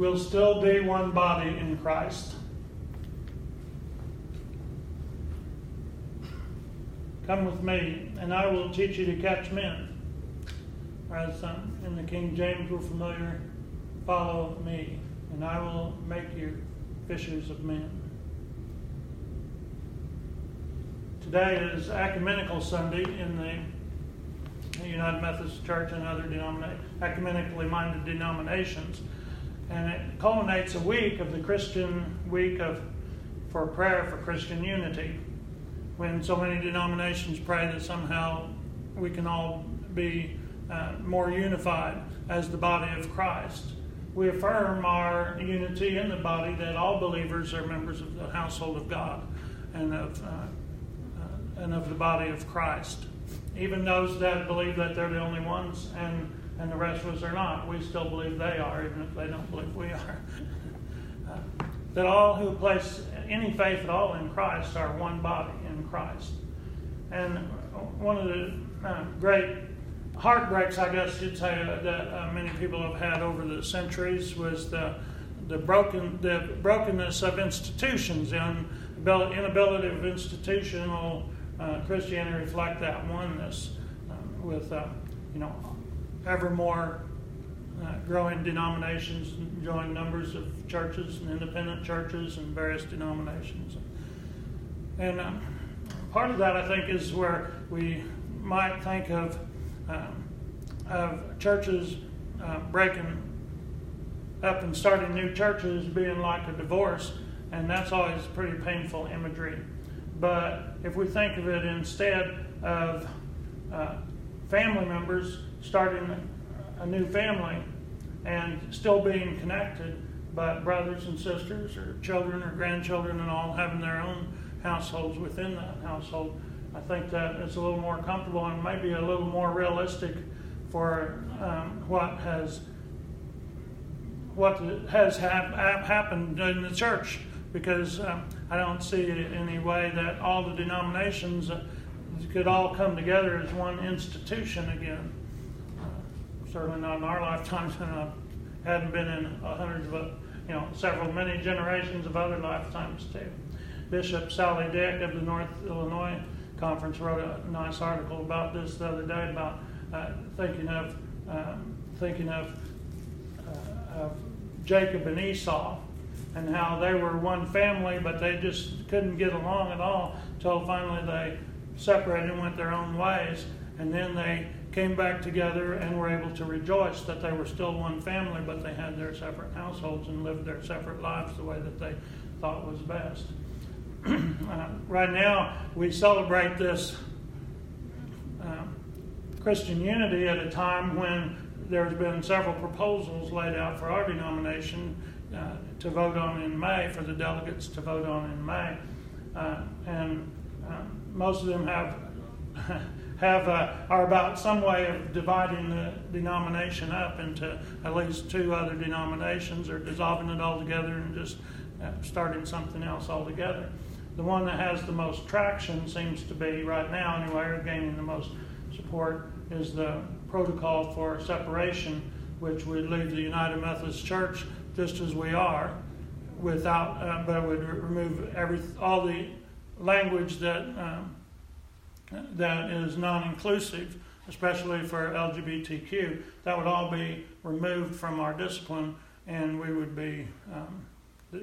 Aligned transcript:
we'll 0.00 0.18
still 0.18 0.62
be 0.62 0.80
one 0.80 1.10
body 1.10 1.58
in 1.58 1.76
Christ. 1.76 2.34
Come 7.26 7.44
with 7.44 7.62
me, 7.62 8.10
and 8.18 8.32
I 8.32 8.46
will 8.46 8.70
teach 8.70 8.96
you 8.96 9.04
to 9.04 9.16
catch 9.16 9.52
men. 9.52 9.88
As 11.14 11.44
um, 11.44 11.76
in 11.84 11.96
the 11.96 12.02
King 12.02 12.34
James, 12.34 12.70
we're 12.70 12.80
familiar, 12.80 13.42
follow 14.06 14.56
me, 14.64 14.98
and 15.34 15.44
I 15.44 15.60
will 15.60 15.98
make 16.08 16.34
you 16.34 16.56
fishers 17.06 17.50
of 17.50 17.62
men. 17.62 17.90
Today 21.20 21.56
is 21.74 21.90
Ecumenical 21.90 22.62
Sunday 22.62 23.02
in 23.02 23.36
the 23.36 24.88
United 24.88 25.20
Methodist 25.20 25.62
Church 25.66 25.92
and 25.92 26.06
other 26.06 26.22
ecumenically 26.22 27.68
minded 27.68 28.06
denominations. 28.06 29.02
And 29.70 29.90
it 29.90 30.18
culminates 30.18 30.74
a 30.74 30.80
week 30.80 31.20
of 31.20 31.32
the 31.32 31.38
Christian 31.40 32.18
week 32.28 32.58
of 32.60 32.82
for 33.50 33.66
prayer 33.66 34.06
for 34.10 34.16
Christian 34.18 34.62
unity. 34.62 35.18
When 35.96 36.22
so 36.22 36.36
many 36.36 36.60
denominations 36.60 37.38
pray 37.38 37.66
that 37.66 37.82
somehow 37.82 38.48
we 38.96 39.10
can 39.10 39.26
all 39.26 39.64
be 39.94 40.36
uh, 40.70 40.92
more 41.02 41.30
unified 41.30 42.02
as 42.28 42.48
the 42.48 42.56
body 42.56 42.90
of 42.98 43.10
Christ. 43.12 43.72
We 44.14 44.28
affirm 44.28 44.84
our 44.84 45.38
unity 45.40 45.98
in 45.98 46.08
the 46.08 46.16
body 46.16 46.54
that 46.56 46.76
all 46.76 46.98
believers 46.98 47.54
are 47.54 47.66
members 47.66 48.00
of 48.00 48.16
the 48.16 48.28
household 48.28 48.76
of 48.76 48.88
God 48.88 49.22
and 49.74 49.94
of 49.94 50.22
uh, 50.24 50.46
and 51.60 51.74
of 51.74 51.88
the 51.88 51.94
body 51.94 52.30
of 52.30 52.48
Christ. 52.48 53.06
Even 53.56 53.84
those 53.84 54.18
that 54.20 54.46
believe 54.46 54.76
that 54.76 54.94
they're 54.94 55.10
the 55.10 55.20
only 55.20 55.40
ones 55.40 55.90
and, 55.96 56.32
and 56.60 56.70
the 56.70 56.76
rest 56.76 57.04
of 57.04 57.14
us 57.14 57.22
are 57.22 57.32
not, 57.32 57.66
we 57.66 57.82
still 57.82 58.08
believe 58.08 58.38
they 58.38 58.58
are, 58.58 58.84
even 58.84 59.02
if 59.02 59.14
they 59.14 59.26
don't 59.26 59.50
believe 59.50 59.74
we 59.74 59.86
are. 59.86 60.18
uh, 61.30 61.64
that 61.94 62.06
all 62.06 62.36
who 62.36 62.54
place 62.56 63.02
any 63.28 63.52
faith 63.52 63.80
at 63.80 63.90
all 63.90 64.14
in 64.14 64.28
Christ 64.30 64.76
are 64.76 64.96
one 64.96 65.20
body 65.20 65.52
in 65.66 65.88
Christ. 65.88 66.32
And 67.10 67.38
one 67.98 68.18
of 68.18 68.24
the 68.24 68.52
uh, 68.84 69.04
great 69.18 69.56
heartbreaks, 70.16 70.78
I 70.78 70.92
guess 70.92 71.20
you'd 71.20 71.38
say, 71.38 71.62
uh, 71.62 71.82
that 71.82 72.14
uh, 72.14 72.32
many 72.32 72.50
people 72.50 72.80
have 72.82 73.00
had 73.00 73.22
over 73.22 73.44
the 73.44 73.62
centuries 73.62 74.36
was 74.36 74.70
the 74.70 74.96
the 75.48 75.58
broken 75.58 76.16
the 76.20 76.56
brokenness 76.62 77.22
of 77.22 77.40
institutions 77.40 78.32
and 78.32 78.68
the 79.02 79.30
inability 79.32 79.88
of 79.88 80.04
institutional 80.04 81.28
uh, 81.58 81.80
Christianity 81.86 82.36
to 82.36 82.44
reflect 82.44 82.80
that 82.80 83.06
oneness 83.08 83.72
uh, 84.10 84.14
with, 84.42 84.72
uh, 84.72 84.84
you 85.34 85.40
know, 85.40 85.52
ever 86.26 86.50
more 86.50 87.00
uh, 87.82 87.94
growing 88.06 88.42
denominations, 88.42 89.32
growing 89.64 89.94
numbers 89.94 90.34
of 90.34 90.68
churches 90.68 91.18
and 91.20 91.30
independent 91.30 91.84
churches 91.84 92.36
and 92.36 92.54
various 92.54 92.84
denominations. 92.84 93.76
And 94.98 95.20
uh, 95.20 95.32
part 96.12 96.30
of 96.30 96.38
that, 96.38 96.56
I 96.56 96.68
think, 96.68 96.90
is 96.90 97.12
where 97.12 97.52
we 97.70 98.04
might 98.42 98.82
think 98.82 99.10
of, 99.10 99.38
um, 99.88 100.24
of 100.88 101.38
churches 101.38 101.96
uh, 102.42 102.58
breaking 102.70 103.22
up 104.42 104.62
and 104.62 104.76
starting 104.76 105.14
new 105.14 105.32
churches 105.34 105.86
being 105.86 106.20
like 106.20 106.46
a 106.48 106.52
divorce, 106.52 107.12
and 107.52 107.68
that's 107.68 107.92
always 107.92 108.22
pretty 108.34 108.58
painful 108.58 109.06
imagery. 109.06 109.58
But 110.18 110.74
if 110.84 110.96
we 110.96 111.06
think 111.06 111.38
of 111.38 111.48
it 111.48 111.64
instead 111.64 112.44
of 112.62 113.08
uh, 113.72 113.96
family 114.50 114.84
members 114.84 115.38
starting 115.60 116.28
a 116.80 116.86
new 116.86 117.06
family 117.06 117.62
and 118.24 118.60
still 118.70 119.00
being 119.00 119.38
connected, 119.38 120.00
but 120.34 120.64
brothers 120.64 121.06
and 121.06 121.18
sisters 121.18 121.76
or 121.76 121.98
children 122.02 122.42
or 122.42 122.52
grandchildren 122.52 123.20
and 123.20 123.30
all 123.30 123.52
having 123.52 123.80
their 123.80 124.00
own 124.00 124.32
households 124.62 125.18
within 125.18 125.54
that 125.54 125.76
household, 125.82 126.40
I 126.74 126.80
think 126.80 127.10
that 127.10 127.36
it's 127.36 127.56
a 127.56 127.60
little 127.60 127.80
more 127.80 127.98
comfortable 127.98 128.46
and 128.46 128.62
maybe 128.62 128.92
a 128.92 129.00
little 129.00 129.26
more 129.26 129.52
realistic 129.52 130.14
for 130.70 131.24
um, 131.40 131.82
what 131.88 132.18
has 132.20 132.60
what 134.34 134.60
has 134.88 135.16
hap- 135.16 135.84
happened 135.84 136.38
in 136.38 136.62
the 136.62 136.70
church 136.70 137.18
because 137.52 137.98
um, 138.00 138.24
I 138.48 138.56
don't 138.56 138.82
see 138.82 139.10
any 139.10 139.58
way 139.58 139.90
that 139.94 140.20
all 140.20 140.48
the 140.48 140.54
denominations 140.54 141.50
could 142.32 142.46
all 142.46 142.74
come 142.74 142.94
together 142.94 143.38
as 143.38 143.52
one 143.52 143.80
institution 143.80 144.70
again. 144.70 145.12
Uh, 146.50 146.52
certainly 146.52 146.80
not 146.80 146.98
in 146.98 147.04
our 147.04 147.20
lifetimes, 147.20 147.74
and 147.80 147.90
I 147.90 148.08
hadn't 148.64 148.92
been 148.92 149.08
in 149.08 149.40
hundreds 149.42 149.86
of, 149.92 150.12
you 150.48 150.54
know, 150.54 150.66
several, 150.74 151.12
many 151.12 151.42
generations 151.42 152.06
of 152.06 152.16
other 152.16 152.38
lifetimes 152.38 153.06
too. 153.12 153.30
Bishop 153.90 154.30
Sally 154.30 154.70
Dyck 154.72 155.00
of 155.00 155.14
the 155.14 155.22
North 155.22 155.48
Illinois 155.66 156.20
Conference 156.58 156.98
wrote 157.00 157.20
a 157.20 157.50
nice 157.50 157.80
article 157.80 158.20
about 158.20 158.52
this 158.52 158.76
the 158.76 158.86
other 158.86 159.06
day 159.06 159.30
about 159.30 159.60
uh, 159.92 160.10
thinking 160.36 160.68
of 160.68 160.96
um, 161.28 161.76
thinking 161.98 162.28
of, 162.28 162.56
uh, 163.46 164.02
of 164.02 164.12
Jacob 164.64 165.06
and 165.06 165.18
Esau 165.18 165.78
and 166.34 166.54
how 166.54 166.78
they 166.78 166.94
were 166.94 167.16
one 167.16 167.46
family, 167.46 167.98
but 168.02 168.20
they 168.20 168.36
just 168.36 168.88
couldn't 168.88 169.16
get 169.16 169.32
along 169.32 169.72
at 169.72 169.80
all 169.80 170.16
until 170.34 170.64
finally 170.66 171.04
they 171.06 171.38
separated 171.76 172.30
and 172.30 172.40
went 172.40 172.56
their 172.56 172.72
own 172.72 172.96
ways. 172.96 173.46
And 173.78 173.92
then 173.92 174.14
they 174.14 174.48
came 174.72 174.94
back 174.94 175.20
together 175.20 175.74
and 175.74 175.98
were 175.98 176.08
able 176.08 176.34
to 176.36 176.44
rejoice 176.44 177.02
that 177.02 177.20
they 177.20 177.32
were 177.32 177.46
still 177.46 177.74
one 177.74 178.00
family, 178.00 178.40
but 178.46 178.62
they 178.62 178.72
had 178.72 178.98
their 178.98 179.14
separate 179.14 179.52
households 179.54 180.08
and 180.08 180.22
lived 180.22 180.44
their 180.44 180.62
separate 180.62 181.02
lives 181.02 181.36
the 181.36 181.42
way 181.42 181.58
that 181.58 181.78
they 181.78 181.94
thought 182.40 182.66
was 182.66 182.78
best. 182.80 183.24
uh, 184.06 184.68
right 184.88 185.10
now, 185.10 185.56
we 185.74 185.90
celebrate 185.90 186.56
this 186.56 186.96
uh, 188.42 188.62
Christian 189.40 189.80
unity 189.80 190.28
at 190.28 190.38
a 190.38 190.50
time 190.50 190.96
when 190.96 191.36
there's 191.68 191.94
been 191.94 192.22
several 192.22 192.54
proposals 192.54 193.32
laid 193.32 193.54
out 193.54 193.78
for 193.78 193.90
our 193.90 194.06
denomination 194.06 194.96
uh, 195.34 195.56
to 195.78 195.90
vote 195.90 196.16
on 196.16 196.42
in 196.42 196.58
May, 196.58 196.90
for 196.92 197.02
the 197.02 197.12
delegates 197.12 197.68
to 197.68 197.80
vote 197.80 198.06
on 198.06 198.30
in 198.30 198.44
May. 198.44 198.76
Uh, 199.36 199.62
and 199.86 200.30
uh, 200.68 200.82
most 201.12 201.42
of 201.42 201.46
them 201.46 201.66
have, 201.66 201.96
have 203.20 203.48
uh, 203.48 203.74
are 203.90 204.06
about 204.06 204.38
some 204.38 204.62
way 204.62 204.86
of 204.86 205.12
dividing 205.12 205.68
the 205.68 205.92
denomination 206.10 206.90
up 206.90 207.20
into 207.20 207.60
at 207.84 207.94
least 207.94 208.30
two 208.30 208.54
other 208.54 208.74
denominations 208.74 209.68
or 209.68 209.78
dissolving 209.78 210.30
it 210.30 210.40
all 210.40 210.58
together 210.58 210.94
and 210.94 211.14
just 211.14 211.36
uh, 211.82 211.90
starting 212.02 212.46
something 212.46 212.82
else 212.82 213.10
altogether. 213.10 213.70
The 214.16 214.22
one 214.22 214.46
that 214.46 214.58
has 214.58 214.82
the 214.84 214.92
most 214.92 215.28
traction 215.28 215.86
seems 215.86 216.22
to 216.24 216.34
be, 216.34 216.62
right 216.62 216.90
now 216.90 217.22
anyway, 217.22 217.44
or 217.44 217.62
gaining 217.62 217.94
the 217.96 218.02
most 218.02 218.30
support, 218.74 219.30
is 219.50 219.74
the 219.74 220.00
protocol 220.28 220.92
for 220.92 221.20
separation, 221.20 222.02
which 222.38 222.64
would 222.64 222.90
leave 222.90 223.10
the 223.10 223.20
United 223.20 223.60
Methodist 223.60 224.04
Church 224.04 224.46
just 224.74 225.00
as 225.00 225.14
we 225.14 225.34
are, 225.34 225.74
without, 226.38 227.02
uh, 227.02 227.22
but 227.26 227.46
would 227.46 227.62
remove 227.62 228.34
every 228.34 228.60
all 228.80 229.06
the 229.06 229.26
language 229.78 230.38
that 230.38 230.62
um, 230.78 231.16
that 232.10 232.70
is 232.70 232.96
non-inclusive, 232.96 233.96
especially 234.28 234.82
for 234.86 235.10
LGBTQ. 235.10 236.22
That 236.44 236.56
would 236.56 236.66
all 236.66 236.90
be 236.90 237.26
removed 237.42 237.94
from 237.94 238.20
our 238.20 238.32
discipline, 238.32 238.96
and 239.26 239.60
we 239.60 239.72
would 239.72 239.94
be 239.94 240.26
um, 240.52 240.84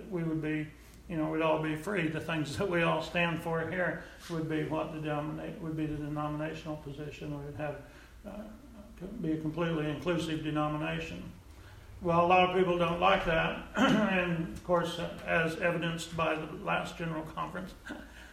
we 0.09 0.23
would 0.23 0.41
be 0.41 0.67
you 1.07 1.17
know 1.17 1.29
we'd 1.29 1.41
all 1.41 1.61
be 1.61 1.75
free. 1.75 2.07
The 2.07 2.19
things 2.19 2.57
that 2.57 2.69
we 2.69 2.83
all 2.83 3.01
stand 3.01 3.41
for 3.41 3.69
here 3.69 4.03
would 4.29 4.49
be 4.49 4.63
what 4.63 4.93
the 4.93 4.99
denominate 4.99 5.59
would 5.61 5.77
be 5.77 5.85
the 5.85 5.97
denominational 5.97 6.77
position. 6.77 7.37
We 7.37 7.45
would 7.45 7.55
have 7.55 7.75
uh, 8.27 8.31
be 9.21 9.33
a 9.33 9.37
completely 9.37 9.89
inclusive 9.89 10.43
denomination. 10.43 11.23
Well, 12.01 12.23
a 12.23 12.27
lot 12.27 12.49
of 12.49 12.55
people 12.55 12.77
don't 12.77 12.99
like 12.99 13.25
that, 13.25 13.63
and 13.75 14.53
of 14.53 14.63
course, 14.63 14.99
as 15.25 15.55
evidenced 15.57 16.15
by 16.15 16.35
the 16.35 16.47
last 16.63 16.97
general 16.97 17.23
conference. 17.23 17.73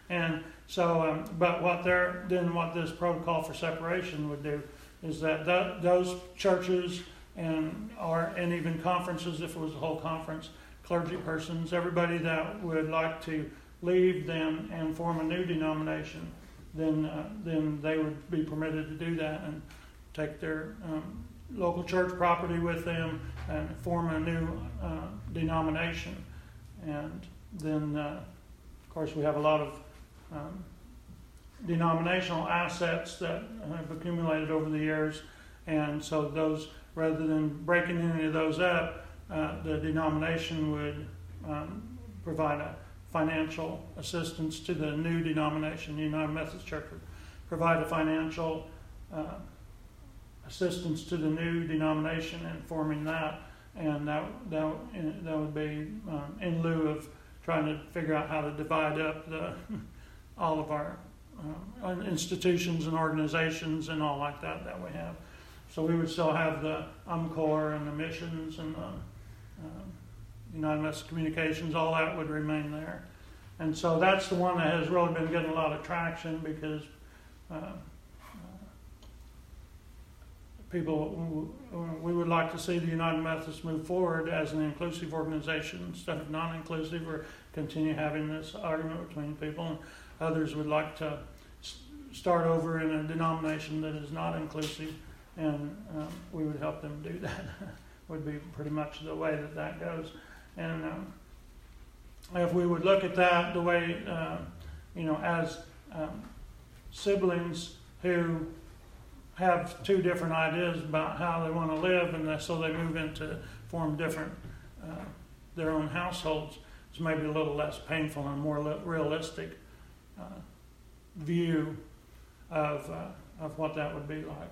And 0.09 0.43
so, 0.67 1.01
um, 1.01 1.25
but 1.37 1.61
what 1.61 1.83
they're 1.83 2.25
then 2.27 2.53
what 2.53 2.73
this 2.73 2.91
protocol 2.91 3.41
for 3.43 3.53
separation 3.53 4.29
would 4.29 4.43
do 4.43 4.61
is 5.03 5.21
that 5.21 5.45
th- 5.45 5.81
those 5.81 6.15
churches 6.35 7.03
and 7.35 7.89
or 8.01 8.33
and 8.37 8.53
even 8.53 8.79
conferences, 8.81 9.41
if 9.41 9.55
it 9.55 9.59
was 9.59 9.73
a 9.73 9.77
whole 9.77 9.99
conference, 9.99 10.49
clergy 10.83 11.17
persons, 11.17 11.73
everybody 11.73 12.17
that 12.17 12.61
would 12.63 12.89
like 12.89 13.23
to 13.25 13.49
leave 13.81 14.25
them 14.25 14.69
and 14.73 14.95
form 14.95 15.19
a 15.19 15.23
new 15.23 15.45
denomination, 15.45 16.31
then 16.73 17.05
uh, 17.05 17.29
then 17.43 17.79
they 17.81 17.97
would 17.97 18.29
be 18.31 18.43
permitted 18.43 18.87
to 18.87 19.05
do 19.05 19.15
that 19.15 19.41
and 19.41 19.61
take 20.13 20.39
their 20.39 20.75
um, 20.85 21.23
local 21.53 21.83
church 21.83 22.15
property 22.17 22.59
with 22.59 22.85
them 22.85 23.21
and 23.49 23.69
form 23.77 24.09
a 24.09 24.19
new 24.19 24.47
uh, 24.81 25.07
denomination. 25.33 26.15
And 26.85 27.21
then, 27.53 27.95
uh, 27.95 28.23
of 28.83 28.93
course, 28.93 29.15
we 29.15 29.23
have 29.23 29.35
a 29.35 29.39
lot 29.39 29.61
of 29.61 29.79
um, 30.31 30.63
denominational 31.65 32.47
assets 32.47 33.17
that 33.17 33.43
have 33.69 33.91
accumulated 33.91 34.51
over 34.51 34.69
the 34.69 34.79
years. 34.79 35.23
And 35.67 36.03
so, 36.03 36.29
those, 36.29 36.69
rather 36.93 37.25
than 37.25 37.49
breaking 37.65 37.99
any 37.99 38.25
of 38.25 38.33
those 38.33 38.59
up, 38.59 39.05
uh, 39.31 39.61
the 39.63 39.77
denomination 39.77 40.71
would 40.71 41.07
um, 41.47 41.97
provide 42.23 42.61
a 42.61 42.75
financial 43.11 43.83
assistance 43.97 44.59
to 44.59 44.73
the 44.73 44.91
new 44.91 45.23
denomination. 45.23 45.95
The 45.95 46.03
United 46.03 46.33
Methodist 46.33 46.67
Church 46.67 46.85
would 46.91 47.01
provide 47.47 47.81
a 47.81 47.85
financial 47.85 48.67
uh, 49.13 49.35
assistance 50.47 51.03
to 51.05 51.17
the 51.17 51.29
new 51.29 51.65
denomination 51.65 52.45
in 52.45 52.61
forming 52.63 53.03
that, 53.05 53.39
and 53.75 54.07
that 54.07 54.25
that 54.49 54.73
that 55.23 55.37
would 55.37 55.53
be 55.55 55.87
um, 56.09 56.37
in 56.41 56.61
lieu 56.61 56.89
of 56.89 57.07
trying 57.43 57.65
to 57.65 57.79
figure 57.91 58.13
out 58.13 58.29
how 58.29 58.41
to 58.41 58.51
divide 58.51 58.99
up 58.99 59.29
the 59.29 59.53
all 60.37 60.59
of 60.59 60.71
our 60.71 60.97
uh, 61.83 61.95
institutions 62.01 62.87
and 62.87 62.95
organizations 62.95 63.89
and 63.89 64.01
all 64.01 64.17
like 64.17 64.41
that 64.41 64.63
that 64.65 64.81
we 64.81 64.91
have. 64.91 65.15
So 65.71 65.83
we 65.83 65.95
would 65.95 66.09
still 66.09 66.31
have 66.31 66.61
the 66.61 66.85
UMCOR 67.07 67.75
and 67.75 67.87
the 67.87 67.91
missions 67.91 68.59
and 68.59 68.75
the 68.75 68.79
uh, 68.79 69.83
United 70.53 70.81
Methodist 70.81 71.07
Communications, 71.09 71.75
all 71.75 71.93
that 71.93 72.17
would 72.17 72.29
remain 72.29 72.71
there. 72.71 73.03
And 73.59 73.77
so 73.77 73.99
that's 73.99 74.27
the 74.27 74.35
one 74.35 74.57
that 74.57 74.73
has 74.73 74.89
really 74.89 75.13
been 75.13 75.31
getting 75.31 75.51
a 75.51 75.53
lot 75.53 75.73
of 75.73 75.83
traction 75.83 76.39
because 76.39 76.83
uh, 77.51 77.73
people, 80.71 81.49
we 82.01 82.13
would 82.13 82.27
like 82.27 82.51
to 82.51 82.59
see 82.59 82.79
the 82.79 82.87
United 82.87 83.21
Methodists 83.21 83.63
move 83.63 83.87
forward 83.87 84.29
as 84.29 84.51
an 84.51 84.61
inclusive 84.61 85.13
organization 85.13 85.85
instead 85.87 86.17
of 86.17 86.29
non 86.29 86.55
inclusive 86.55 87.07
or 87.07 87.25
continue 87.53 87.93
having 87.93 88.27
this 88.27 88.55
argument 88.55 89.07
between 89.07 89.35
people. 89.35 89.79
Others 90.19 90.55
would 90.55 90.67
like 90.67 90.95
to 90.97 91.19
start 92.11 92.45
over 92.45 92.79
in 92.79 92.91
a 92.91 93.03
denomination 93.03 93.81
that 93.81 93.95
is 93.95 94.11
not 94.11 94.37
inclusive, 94.37 94.93
and 95.37 95.75
um, 95.97 96.07
we 96.31 96.45
would 96.45 96.59
help 96.59 96.81
them 96.81 97.01
do 97.03 97.19
that. 97.19 97.45
would 98.07 98.25
be 98.25 98.33
pretty 98.53 98.69
much 98.69 99.03
the 99.03 99.15
way 99.15 99.31
that 99.31 99.55
that 99.55 99.79
goes. 99.79 100.11
And 100.57 100.85
um, 100.85 101.13
if 102.35 102.53
we 102.53 102.65
would 102.65 102.85
look 102.85 103.03
at 103.03 103.15
that 103.15 103.53
the 103.53 103.61
way, 103.61 104.01
uh, 104.07 104.37
you 104.95 105.03
know, 105.03 105.17
as 105.17 105.59
um, 105.91 106.23
siblings 106.91 107.77
who 108.01 108.45
have 109.35 109.83
two 109.83 110.01
different 110.01 110.33
ideas 110.33 110.83
about 110.83 111.17
how 111.17 111.43
they 111.43 111.51
want 111.51 111.69
to 111.71 111.75
live, 111.75 112.13
and 112.13 112.41
so 112.41 112.59
they 112.59 112.71
move 112.71 112.95
into 112.95 113.37
form 113.67 113.97
different 113.97 114.31
uh, 114.83 115.03
their 115.55 115.71
own 115.71 115.87
households. 115.87 116.59
It's 116.91 116.99
maybe 116.99 117.25
a 117.25 117.31
little 117.31 117.55
less 117.55 117.79
painful 117.87 118.25
and 118.27 118.39
more 118.39 118.61
li- 118.61 118.79
realistic 118.85 119.57
uh, 120.19 120.23
view 121.17 121.75
of 122.51 122.89
uh, 122.89 123.43
of 123.43 123.57
what 123.57 123.75
that 123.75 123.93
would 123.93 124.07
be 124.07 124.23
like. 124.23 124.51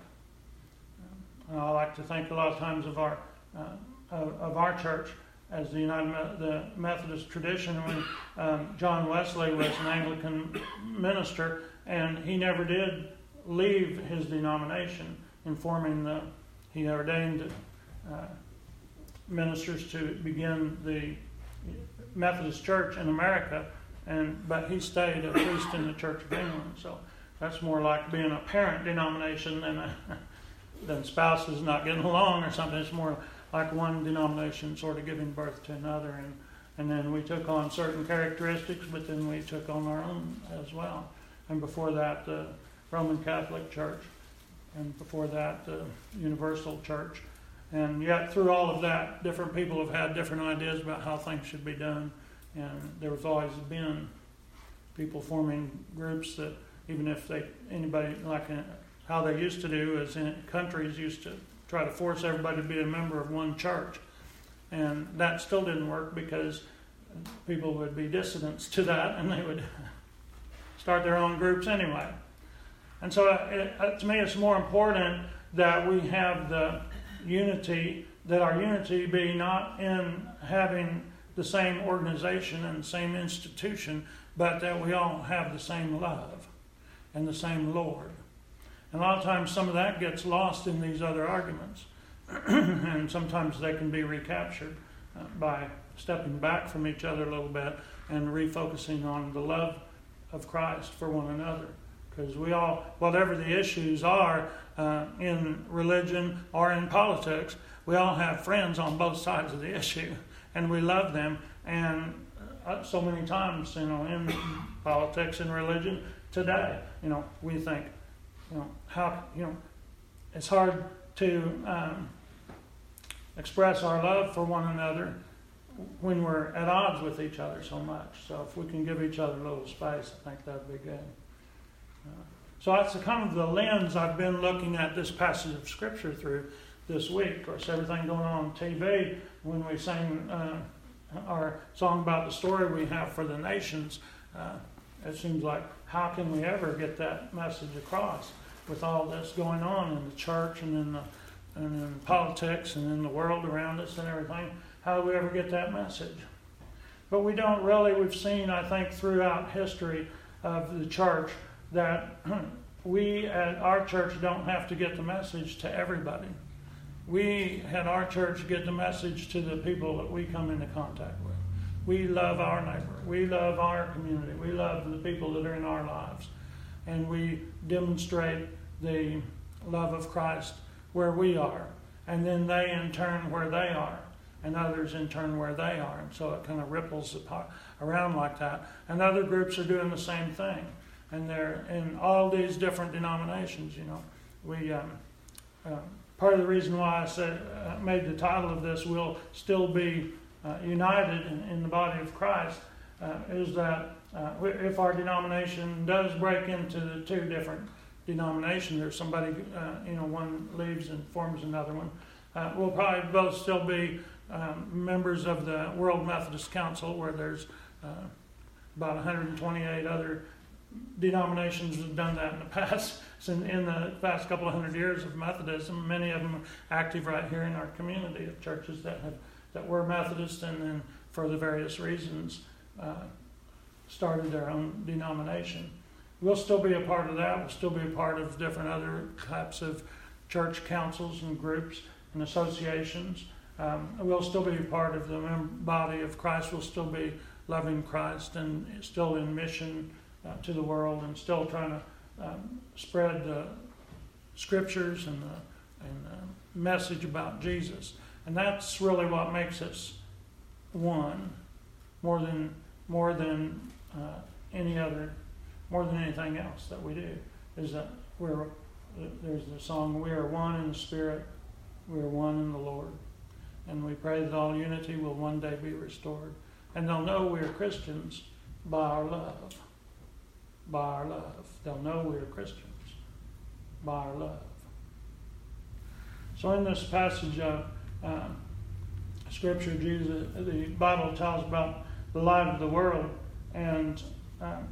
Um, 1.50 1.58
I 1.58 1.70
like 1.70 1.94
to 1.96 2.02
think 2.02 2.30
a 2.30 2.34
lot 2.34 2.48
of 2.48 2.58
times 2.58 2.86
of 2.86 2.98
our 2.98 3.18
uh, 3.56 3.76
of, 4.10 4.40
of, 4.40 4.56
our 4.56 4.80
church 4.80 5.10
as 5.50 5.70
the 5.70 5.80
United 5.80 6.38
the 6.38 6.64
Methodist 6.76 7.30
tradition 7.30 7.76
when 7.84 8.04
um, 8.36 8.74
John 8.78 9.08
Wesley 9.08 9.54
was 9.54 9.68
an 9.80 9.86
Anglican 9.86 10.60
minister 10.84 11.62
and 11.86 12.18
he 12.18 12.36
never 12.36 12.64
did 12.64 13.08
leave 13.46 13.98
his 14.08 14.26
denomination 14.26 15.16
in 15.44 15.54
forming 15.54 16.04
the, 16.04 16.22
he 16.72 16.88
ordained 16.88 17.50
uh, 18.10 18.26
ministers 19.28 19.90
to 19.92 20.18
begin 20.22 20.76
the 20.84 21.14
Methodist 22.14 22.64
Church 22.64 22.96
in 22.96 23.08
America, 23.08 23.66
and 24.06 24.46
but 24.48 24.70
he 24.70 24.80
stayed 24.80 25.24
a 25.24 25.30
priest 25.30 25.72
in 25.74 25.86
the 25.86 25.92
Church 25.94 26.22
of 26.22 26.32
England. 26.32 26.74
So 26.80 26.98
that's 27.40 27.62
more 27.62 27.80
like 27.80 28.10
being 28.10 28.30
a 28.30 28.42
parent 28.46 28.84
denomination 28.84 29.60
than 29.60 29.78
a, 29.78 29.96
than 30.86 31.04
spouses 31.04 31.62
not 31.62 31.84
getting 31.84 32.04
along 32.04 32.44
or 32.44 32.52
something. 32.52 32.78
It's 32.78 32.92
more 32.92 33.16
like 33.52 33.72
one 33.72 34.04
denomination 34.04 34.76
sort 34.76 34.98
of 34.98 35.06
giving 35.06 35.30
birth 35.32 35.62
to 35.64 35.72
another, 35.72 36.10
and 36.10 36.34
and 36.76 36.90
then 36.90 37.12
we 37.12 37.22
took 37.22 37.48
on 37.48 37.70
certain 37.70 38.04
characteristics, 38.06 38.84
but 38.90 39.06
then 39.06 39.28
we 39.28 39.40
took 39.42 39.68
on 39.68 39.86
our 39.86 40.02
own 40.02 40.40
as 40.60 40.72
well. 40.72 41.08
And 41.48 41.60
before 41.60 41.92
that, 41.92 42.26
the 42.26 42.46
Roman 42.90 43.22
Catholic 43.22 43.70
Church, 43.70 44.00
and 44.76 44.96
before 44.98 45.26
that, 45.28 45.64
the 45.66 45.84
Universal 46.18 46.80
Church. 46.82 47.22
And 47.72 48.02
yet, 48.02 48.32
through 48.32 48.50
all 48.50 48.70
of 48.70 48.82
that, 48.82 49.22
different 49.22 49.54
people 49.54 49.84
have 49.84 49.94
had 49.94 50.14
different 50.14 50.42
ideas 50.42 50.80
about 50.80 51.02
how 51.02 51.16
things 51.16 51.46
should 51.46 51.64
be 51.64 51.74
done. 51.74 52.10
And 52.56 52.96
there 53.00 53.10
has 53.10 53.24
always 53.24 53.52
been 53.68 54.08
people 54.96 55.20
forming 55.20 55.70
groups 55.96 56.36
that, 56.36 56.54
even 56.88 57.08
if 57.08 57.26
they 57.26 57.44
anybody 57.70 58.14
like 58.24 58.48
in, 58.50 58.64
how 59.08 59.22
they 59.22 59.40
used 59.40 59.60
to 59.62 59.68
do, 59.68 60.00
is 60.00 60.16
in 60.16 60.34
countries 60.46 60.98
used 60.98 61.22
to 61.24 61.32
try 61.68 61.84
to 61.84 61.90
force 61.90 62.24
everybody 62.24 62.58
to 62.58 62.62
be 62.62 62.80
a 62.80 62.86
member 62.86 63.20
of 63.20 63.30
one 63.30 63.56
church, 63.56 63.98
and 64.70 65.08
that 65.16 65.40
still 65.40 65.62
didn't 65.62 65.88
work 65.88 66.14
because 66.14 66.62
people 67.46 67.74
would 67.74 67.96
be 67.96 68.08
dissidents 68.08 68.68
to 68.68 68.82
that, 68.82 69.18
and 69.18 69.30
they 69.30 69.42
would 69.42 69.62
start 70.78 71.04
their 71.04 71.16
own 71.16 71.38
groups 71.38 71.66
anyway. 71.66 72.08
And 73.00 73.12
so, 73.12 73.28
uh, 73.28 73.48
it, 73.50 73.74
uh, 73.78 73.98
to 73.98 74.06
me, 74.06 74.18
it's 74.20 74.36
more 74.36 74.56
important 74.56 75.26
that 75.52 75.86
we 75.86 76.00
have 76.08 76.48
the 76.48 76.80
unity, 77.26 78.06
that 78.26 78.40
our 78.40 78.60
unity 78.60 79.06
be 79.06 79.34
not 79.34 79.78
in 79.80 80.26
having 80.42 81.02
the 81.36 81.44
same 81.44 81.80
organization 81.82 82.64
and 82.64 82.78
the 82.78 82.86
same 82.86 83.14
institution, 83.14 84.06
but 84.36 84.60
that 84.60 84.84
we 84.84 84.92
all 84.92 85.22
have 85.22 85.52
the 85.52 85.58
same 85.58 86.00
love 86.00 86.48
and 87.14 87.26
the 87.26 87.34
same 87.34 87.74
Lord. 87.74 88.10
And 88.92 89.00
a 89.00 89.04
lot 89.04 89.18
of 89.18 89.24
times, 89.24 89.50
some 89.50 89.68
of 89.68 89.74
that 89.74 90.00
gets 90.00 90.24
lost 90.24 90.66
in 90.66 90.80
these 90.80 91.02
other 91.02 91.26
arguments, 91.26 91.86
and 92.46 93.10
sometimes 93.10 93.60
they 93.60 93.74
can 93.74 93.90
be 93.90 94.02
recaptured 94.02 94.76
uh, 95.18 95.24
by 95.38 95.68
stepping 95.96 96.38
back 96.38 96.68
from 96.68 96.86
each 96.86 97.04
other 97.04 97.24
a 97.24 97.30
little 97.30 97.48
bit 97.48 97.76
and 98.08 98.28
refocusing 98.28 99.04
on 99.04 99.32
the 99.32 99.40
love 99.40 99.76
of 100.32 100.48
Christ 100.48 100.92
for 100.92 101.08
one 101.08 101.30
another 101.30 101.68
because 102.16 102.36
we 102.36 102.52
all, 102.52 102.84
whatever 102.98 103.36
the 103.36 103.58
issues 103.58 104.04
are 104.04 104.48
uh, 104.78 105.06
in 105.20 105.64
religion 105.68 106.44
or 106.52 106.72
in 106.72 106.86
politics, 106.88 107.56
we 107.86 107.96
all 107.96 108.14
have 108.14 108.44
friends 108.44 108.78
on 108.78 108.96
both 108.96 109.16
sides 109.16 109.52
of 109.52 109.60
the 109.60 109.74
issue, 109.76 110.14
and 110.54 110.70
we 110.70 110.80
love 110.80 111.12
them. 111.12 111.38
And 111.66 112.14
uh, 112.66 112.82
so 112.82 113.00
many 113.00 113.26
times, 113.26 113.74
you 113.76 113.86
know, 113.86 114.04
in 114.06 114.32
politics 114.82 115.40
and 115.40 115.52
religion 115.52 116.04
today, 116.32 116.80
you 117.02 117.08
know, 117.08 117.24
we 117.42 117.58
think, 117.58 117.86
you 118.50 118.58
know, 118.58 118.70
how, 118.86 119.24
you 119.36 119.42
know, 119.42 119.56
it's 120.34 120.48
hard 120.48 120.84
to 121.16 121.62
um, 121.66 122.08
express 123.36 123.82
our 123.82 124.02
love 124.02 124.34
for 124.34 124.44
one 124.44 124.68
another 124.68 125.14
when 126.00 126.22
we're 126.22 126.48
at 126.54 126.68
odds 126.68 127.02
with 127.02 127.20
each 127.20 127.38
other 127.38 127.62
so 127.62 127.80
much. 127.80 128.26
So 128.28 128.46
if 128.48 128.56
we 128.56 128.66
can 128.66 128.84
give 128.84 129.02
each 129.02 129.18
other 129.18 129.34
a 129.34 129.48
little 129.48 129.66
space, 129.66 130.12
I 130.20 130.30
think 130.30 130.44
that'd 130.44 130.70
be 130.70 130.78
good. 130.78 131.00
So 132.60 132.72
that's 132.72 132.94
kind 132.96 133.28
of 133.28 133.34
the 133.34 133.46
lens 133.46 133.94
I've 133.94 134.16
been 134.16 134.40
looking 134.40 134.76
at 134.76 134.94
this 134.94 135.10
passage 135.10 135.54
of 135.54 135.68
Scripture 135.68 136.14
through 136.14 136.50
this 136.88 137.10
week. 137.10 137.38
Of 137.38 137.46
course, 137.46 137.68
everything 137.68 138.06
going 138.06 138.20
on 138.20 138.44
on 138.46 138.52
TV 138.52 139.18
when 139.42 139.66
we 139.66 139.76
sang 139.78 140.28
uh, 140.30 140.56
our 141.26 141.60
song 141.74 142.00
about 142.00 142.26
the 142.26 142.32
story 142.32 142.66
we 142.72 142.86
have 142.86 143.12
for 143.12 143.24
the 143.24 143.38
nations, 143.38 144.00
uh, 144.36 144.56
it 145.06 145.16
seems 145.16 145.42
like 145.42 145.62
how 145.86 146.08
can 146.08 146.32
we 146.32 146.42
ever 146.44 146.72
get 146.72 146.96
that 146.96 147.32
message 147.34 147.74
across 147.76 148.32
with 148.68 148.82
all 148.82 149.06
this 149.06 149.32
going 149.36 149.62
on 149.62 149.96
in 149.96 150.04
the 150.08 150.16
church 150.16 150.62
and 150.62 150.74
in 150.74 150.92
the 150.92 151.02
and 151.56 151.82
in 151.82 151.94
politics 152.00 152.74
and 152.74 152.90
in 152.90 153.02
the 153.04 153.08
world 153.08 153.44
around 153.44 153.80
us 153.80 153.98
and 153.98 154.08
everything? 154.08 154.50
How 154.82 155.00
do 155.00 155.06
we 155.06 155.14
ever 155.14 155.28
get 155.28 155.50
that 155.50 155.72
message? 155.72 156.16
But 157.10 157.20
we 157.20 157.34
don't 157.34 157.62
really. 157.62 157.92
We've 157.92 158.14
seen, 158.14 158.50
I 158.50 158.68
think, 158.68 158.92
throughout 158.92 159.50
history 159.52 160.08
of 160.42 160.78
the 160.78 160.86
church 160.86 161.30
that 161.70 162.16
we 162.84 163.26
at 163.26 163.56
our 163.58 163.84
church 163.84 164.20
don't 164.20 164.44
have 164.44 164.68
to 164.68 164.74
get 164.74 164.96
the 164.96 165.02
message 165.02 165.58
to 165.58 165.72
everybody. 165.72 166.28
We 167.06 167.62
had 167.70 167.86
our 167.86 168.06
church 168.06 168.48
get 168.48 168.64
the 168.64 168.72
message 168.72 169.28
to 169.30 169.40
the 169.40 169.58
people 169.58 169.98
that 169.98 170.10
we 170.10 170.24
come 170.24 170.50
into 170.50 170.66
contact 170.66 171.22
with. 171.24 171.34
We 171.86 172.08
love 172.08 172.40
our 172.40 172.64
neighbor. 172.64 173.02
We 173.06 173.26
love 173.26 173.58
our 173.58 173.88
community. 173.88 174.32
We 174.32 174.52
love 174.52 174.90
the 174.90 174.98
people 174.98 175.34
that 175.34 175.44
are 175.44 175.54
in 175.54 175.64
our 175.64 175.86
lives. 175.86 176.28
And 176.86 177.08
we 177.08 177.42
demonstrate 177.66 178.48
the 178.80 179.20
love 179.66 179.92
of 179.92 180.08
Christ 180.08 180.54
where 180.94 181.12
we 181.12 181.36
are. 181.36 181.66
And 182.06 182.26
then 182.26 182.46
they 182.46 182.70
in 182.70 182.90
turn 182.92 183.30
where 183.30 183.50
they 183.50 183.68
are. 183.68 183.98
And 184.42 184.56
others 184.56 184.94
in 184.94 185.08
turn 185.08 185.38
where 185.38 185.54
they 185.54 185.78
are. 185.78 186.00
And 186.00 186.12
so 186.12 186.32
it 186.34 186.44
kind 186.44 186.60
of 186.60 186.70
ripples 186.70 187.16
around 187.80 188.16
like 188.16 188.38
that. 188.38 188.70
And 188.88 189.02
other 189.02 189.22
groups 189.22 189.58
are 189.58 189.64
doing 189.64 189.90
the 189.90 189.98
same 189.98 190.32
thing 190.32 190.66
and 191.14 191.30
they're 191.30 191.64
in 191.70 191.96
all 192.00 192.28
these 192.28 192.56
different 192.56 192.92
denominations. 192.92 193.76
You 193.76 193.84
know, 193.84 194.02
we 194.44 194.72
um, 194.72 194.90
uh, 195.64 195.76
part 196.16 196.34
of 196.34 196.40
the 196.40 196.46
reason 196.46 196.78
why 196.78 197.02
I 197.02 197.04
said 197.06 197.40
uh, 197.66 197.78
made 197.80 198.06
the 198.06 198.14
title 198.14 198.50
of 198.50 198.62
this 198.62 198.86
"We'll 198.86 199.16
Still 199.32 199.68
Be 199.68 200.12
uh, 200.44 200.56
United 200.64 201.26
in, 201.26 201.42
in, 201.50 201.62
the 201.62 201.68
Body 201.68 202.00
of 202.00 202.14
Christ" 202.14 202.60
uh, 203.00 203.18
is 203.30 203.54
that 203.54 203.96
uh, 204.14 204.32
if 204.42 204.78
our 204.78 204.92
denomination 204.92 205.84
does 205.86 206.18
break 206.18 206.48
into 206.48 206.80
the 206.80 207.00
two 207.00 207.22
different 207.28 207.68
denominations, 208.06 208.80
or 208.80 208.90
somebody, 208.90 209.34
uh, 209.56 209.76
you 209.86 209.94
know, 209.94 210.04
one 210.04 210.48
leaves 210.54 210.90
and 210.90 211.04
forms 211.08 211.42
another 211.42 211.72
one, 211.72 211.90
we'll 212.56 212.70
probably 212.70 213.10
both 213.10 213.36
still 213.36 213.64
be 213.64 214.00
um, 214.30 214.68
members 214.72 215.26
of 215.26 215.46
the 215.46 215.72
World 215.76 216.06
Methodist 216.06 216.50
Council, 216.50 216.96
where 216.96 217.12
there's 217.12 217.46
uh, 217.82 217.88
about 218.76 218.96
128 218.96 219.86
other 219.86 220.24
denominations 220.98 221.76
have 221.76 221.94
done 221.94 222.16
that 222.16 222.32
in 222.32 222.38
the 222.40 222.44
past. 222.50 223.00
In, 223.28 223.48
in 223.48 223.66
the 223.66 223.92
past 224.02 224.28
couple 224.28 224.48
of 224.48 224.54
hundred 224.54 224.74
years 224.74 225.04
of 225.04 225.16
Methodism, 225.16 225.86
many 225.86 226.10
of 226.10 226.20
them 226.20 226.34
are 226.36 226.40
active 226.70 227.06
right 227.06 227.28
here 227.28 227.42
in 227.42 227.54
our 227.54 227.68
community 227.68 228.24
of 228.24 228.40
churches 228.40 228.82
that 228.82 229.00
have 229.00 229.14
that 229.54 229.66
were 229.66 229.86
Methodist 229.86 230.42
and 230.42 230.60
then 230.60 230.82
for 231.12 231.28
the 231.28 231.36
various 231.36 231.80
reasons 231.80 232.40
uh, 232.80 233.04
started 233.88 234.30
their 234.30 234.50
own 234.50 234.82
denomination. 234.84 235.70
We'll 236.20 236.36
still 236.36 236.58
be 236.58 236.74
a 236.74 236.80
part 236.80 237.08
of 237.08 237.16
that. 237.16 237.38
We'll 237.38 237.48
still 237.48 237.70
be 237.70 237.82
a 237.82 237.90
part 237.90 238.20
of 238.20 238.38
different 238.38 238.68
other 238.68 239.08
types 239.26 239.62
of 239.62 239.82
church 240.28 240.64
councils 240.64 241.22
and 241.22 241.38
groups 241.38 241.80
and 242.12 242.22
associations. 242.22 243.26
Um, 243.58 243.96
we'll 244.00 244.22
still 244.22 244.42
be 244.42 244.56
a 244.56 244.64
part 244.64 244.96
of 244.96 245.08
the 245.08 245.20
body 245.60 246.00
of 246.00 246.18
Christ. 246.18 246.52
We'll 246.52 246.62
still 246.62 246.86
be 246.86 247.14
loving 247.46 247.82
Christ 247.84 248.36
and 248.36 248.66
still 248.82 249.16
in 249.16 249.34
mission 249.34 249.90
uh, 250.26 250.36
to 250.42 250.52
the 250.52 250.62
world 250.62 251.04
and 251.04 251.16
still 251.16 251.46
trying 251.46 251.70
to 251.70 251.82
um, 252.20 252.60
spread 252.76 253.24
the 253.24 253.48
scriptures 254.34 255.06
and 255.06 255.22
the, 255.22 255.86
and 255.86 256.06
the 256.06 256.58
message 256.58 257.04
about 257.04 257.40
Jesus. 257.40 257.94
And 258.26 258.36
that's 258.36 258.80
really 258.80 259.06
what 259.06 259.32
makes 259.32 259.60
us 259.60 259.94
one 260.72 261.30
more 262.02 262.20
than, 262.20 262.54
more 262.88 263.12
than 263.14 263.60
uh, 263.94 264.20
any 264.52 264.78
other, 264.78 265.12
more 265.70 265.84
than 265.84 266.02
anything 266.02 266.38
else 266.38 266.66
that 266.66 266.82
we 266.82 266.94
do. 266.94 267.08
Is 267.56 267.72
that 267.72 267.90
we're, 268.18 268.46
there's 269.22 269.44
the 269.52 269.60
song, 269.60 270.00
We 270.00 270.10
are 270.10 270.26
one 270.26 270.56
in 270.56 270.68
the 270.68 270.74
Spirit, 270.74 271.24
we 271.88 272.00
are 272.00 272.08
one 272.08 272.36
in 272.36 272.52
the 272.52 272.58
Lord. 272.58 272.92
And 273.66 273.84
we 273.84 273.94
pray 273.94 274.22
that 274.22 274.34
all 274.34 274.54
unity 274.54 274.96
will 274.96 275.14
one 275.14 275.40
day 275.40 275.56
be 275.62 275.70
restored. 275.70 276.34
And 276.74 276.88
they'll 276.88 277.00
know 277.00 277.26
we 277.26 277.40
are 277.40 277.48
Christians 277.48 278.22
by 278.66 278.86
our 278.90 279.04
love. 279.04 279.54
By 280.68 280.78
our 280.78 281.06
love. 281.06 281.46
They'll 281.64 281.78
know 281.78 282.06
we 282.08 282.16
are 282.16 282.26
Christians 282.26 282.64
by 283.84 283.92
our 283.92 284.14
love. 284.14 284.40
So 286.36 286.52
in 286.52 286.64
this 286.64 286.84
passage 286.84 287.38
of 287.38 287.66
uh, 288.02 288.28
Scripture, 289.30 289.74
Jesus, 289.74 290.26
the 290.34 290.66
Bible 290.78 291.16
tells 291.16 291.44
about 291.44 291.86
the 292.12 292.22
light 292.22 292.48
of 292.48 292.60
the 292.60 292.66
world, 292.66 293.10
and 293.52 294.02
um, 294.40 294.68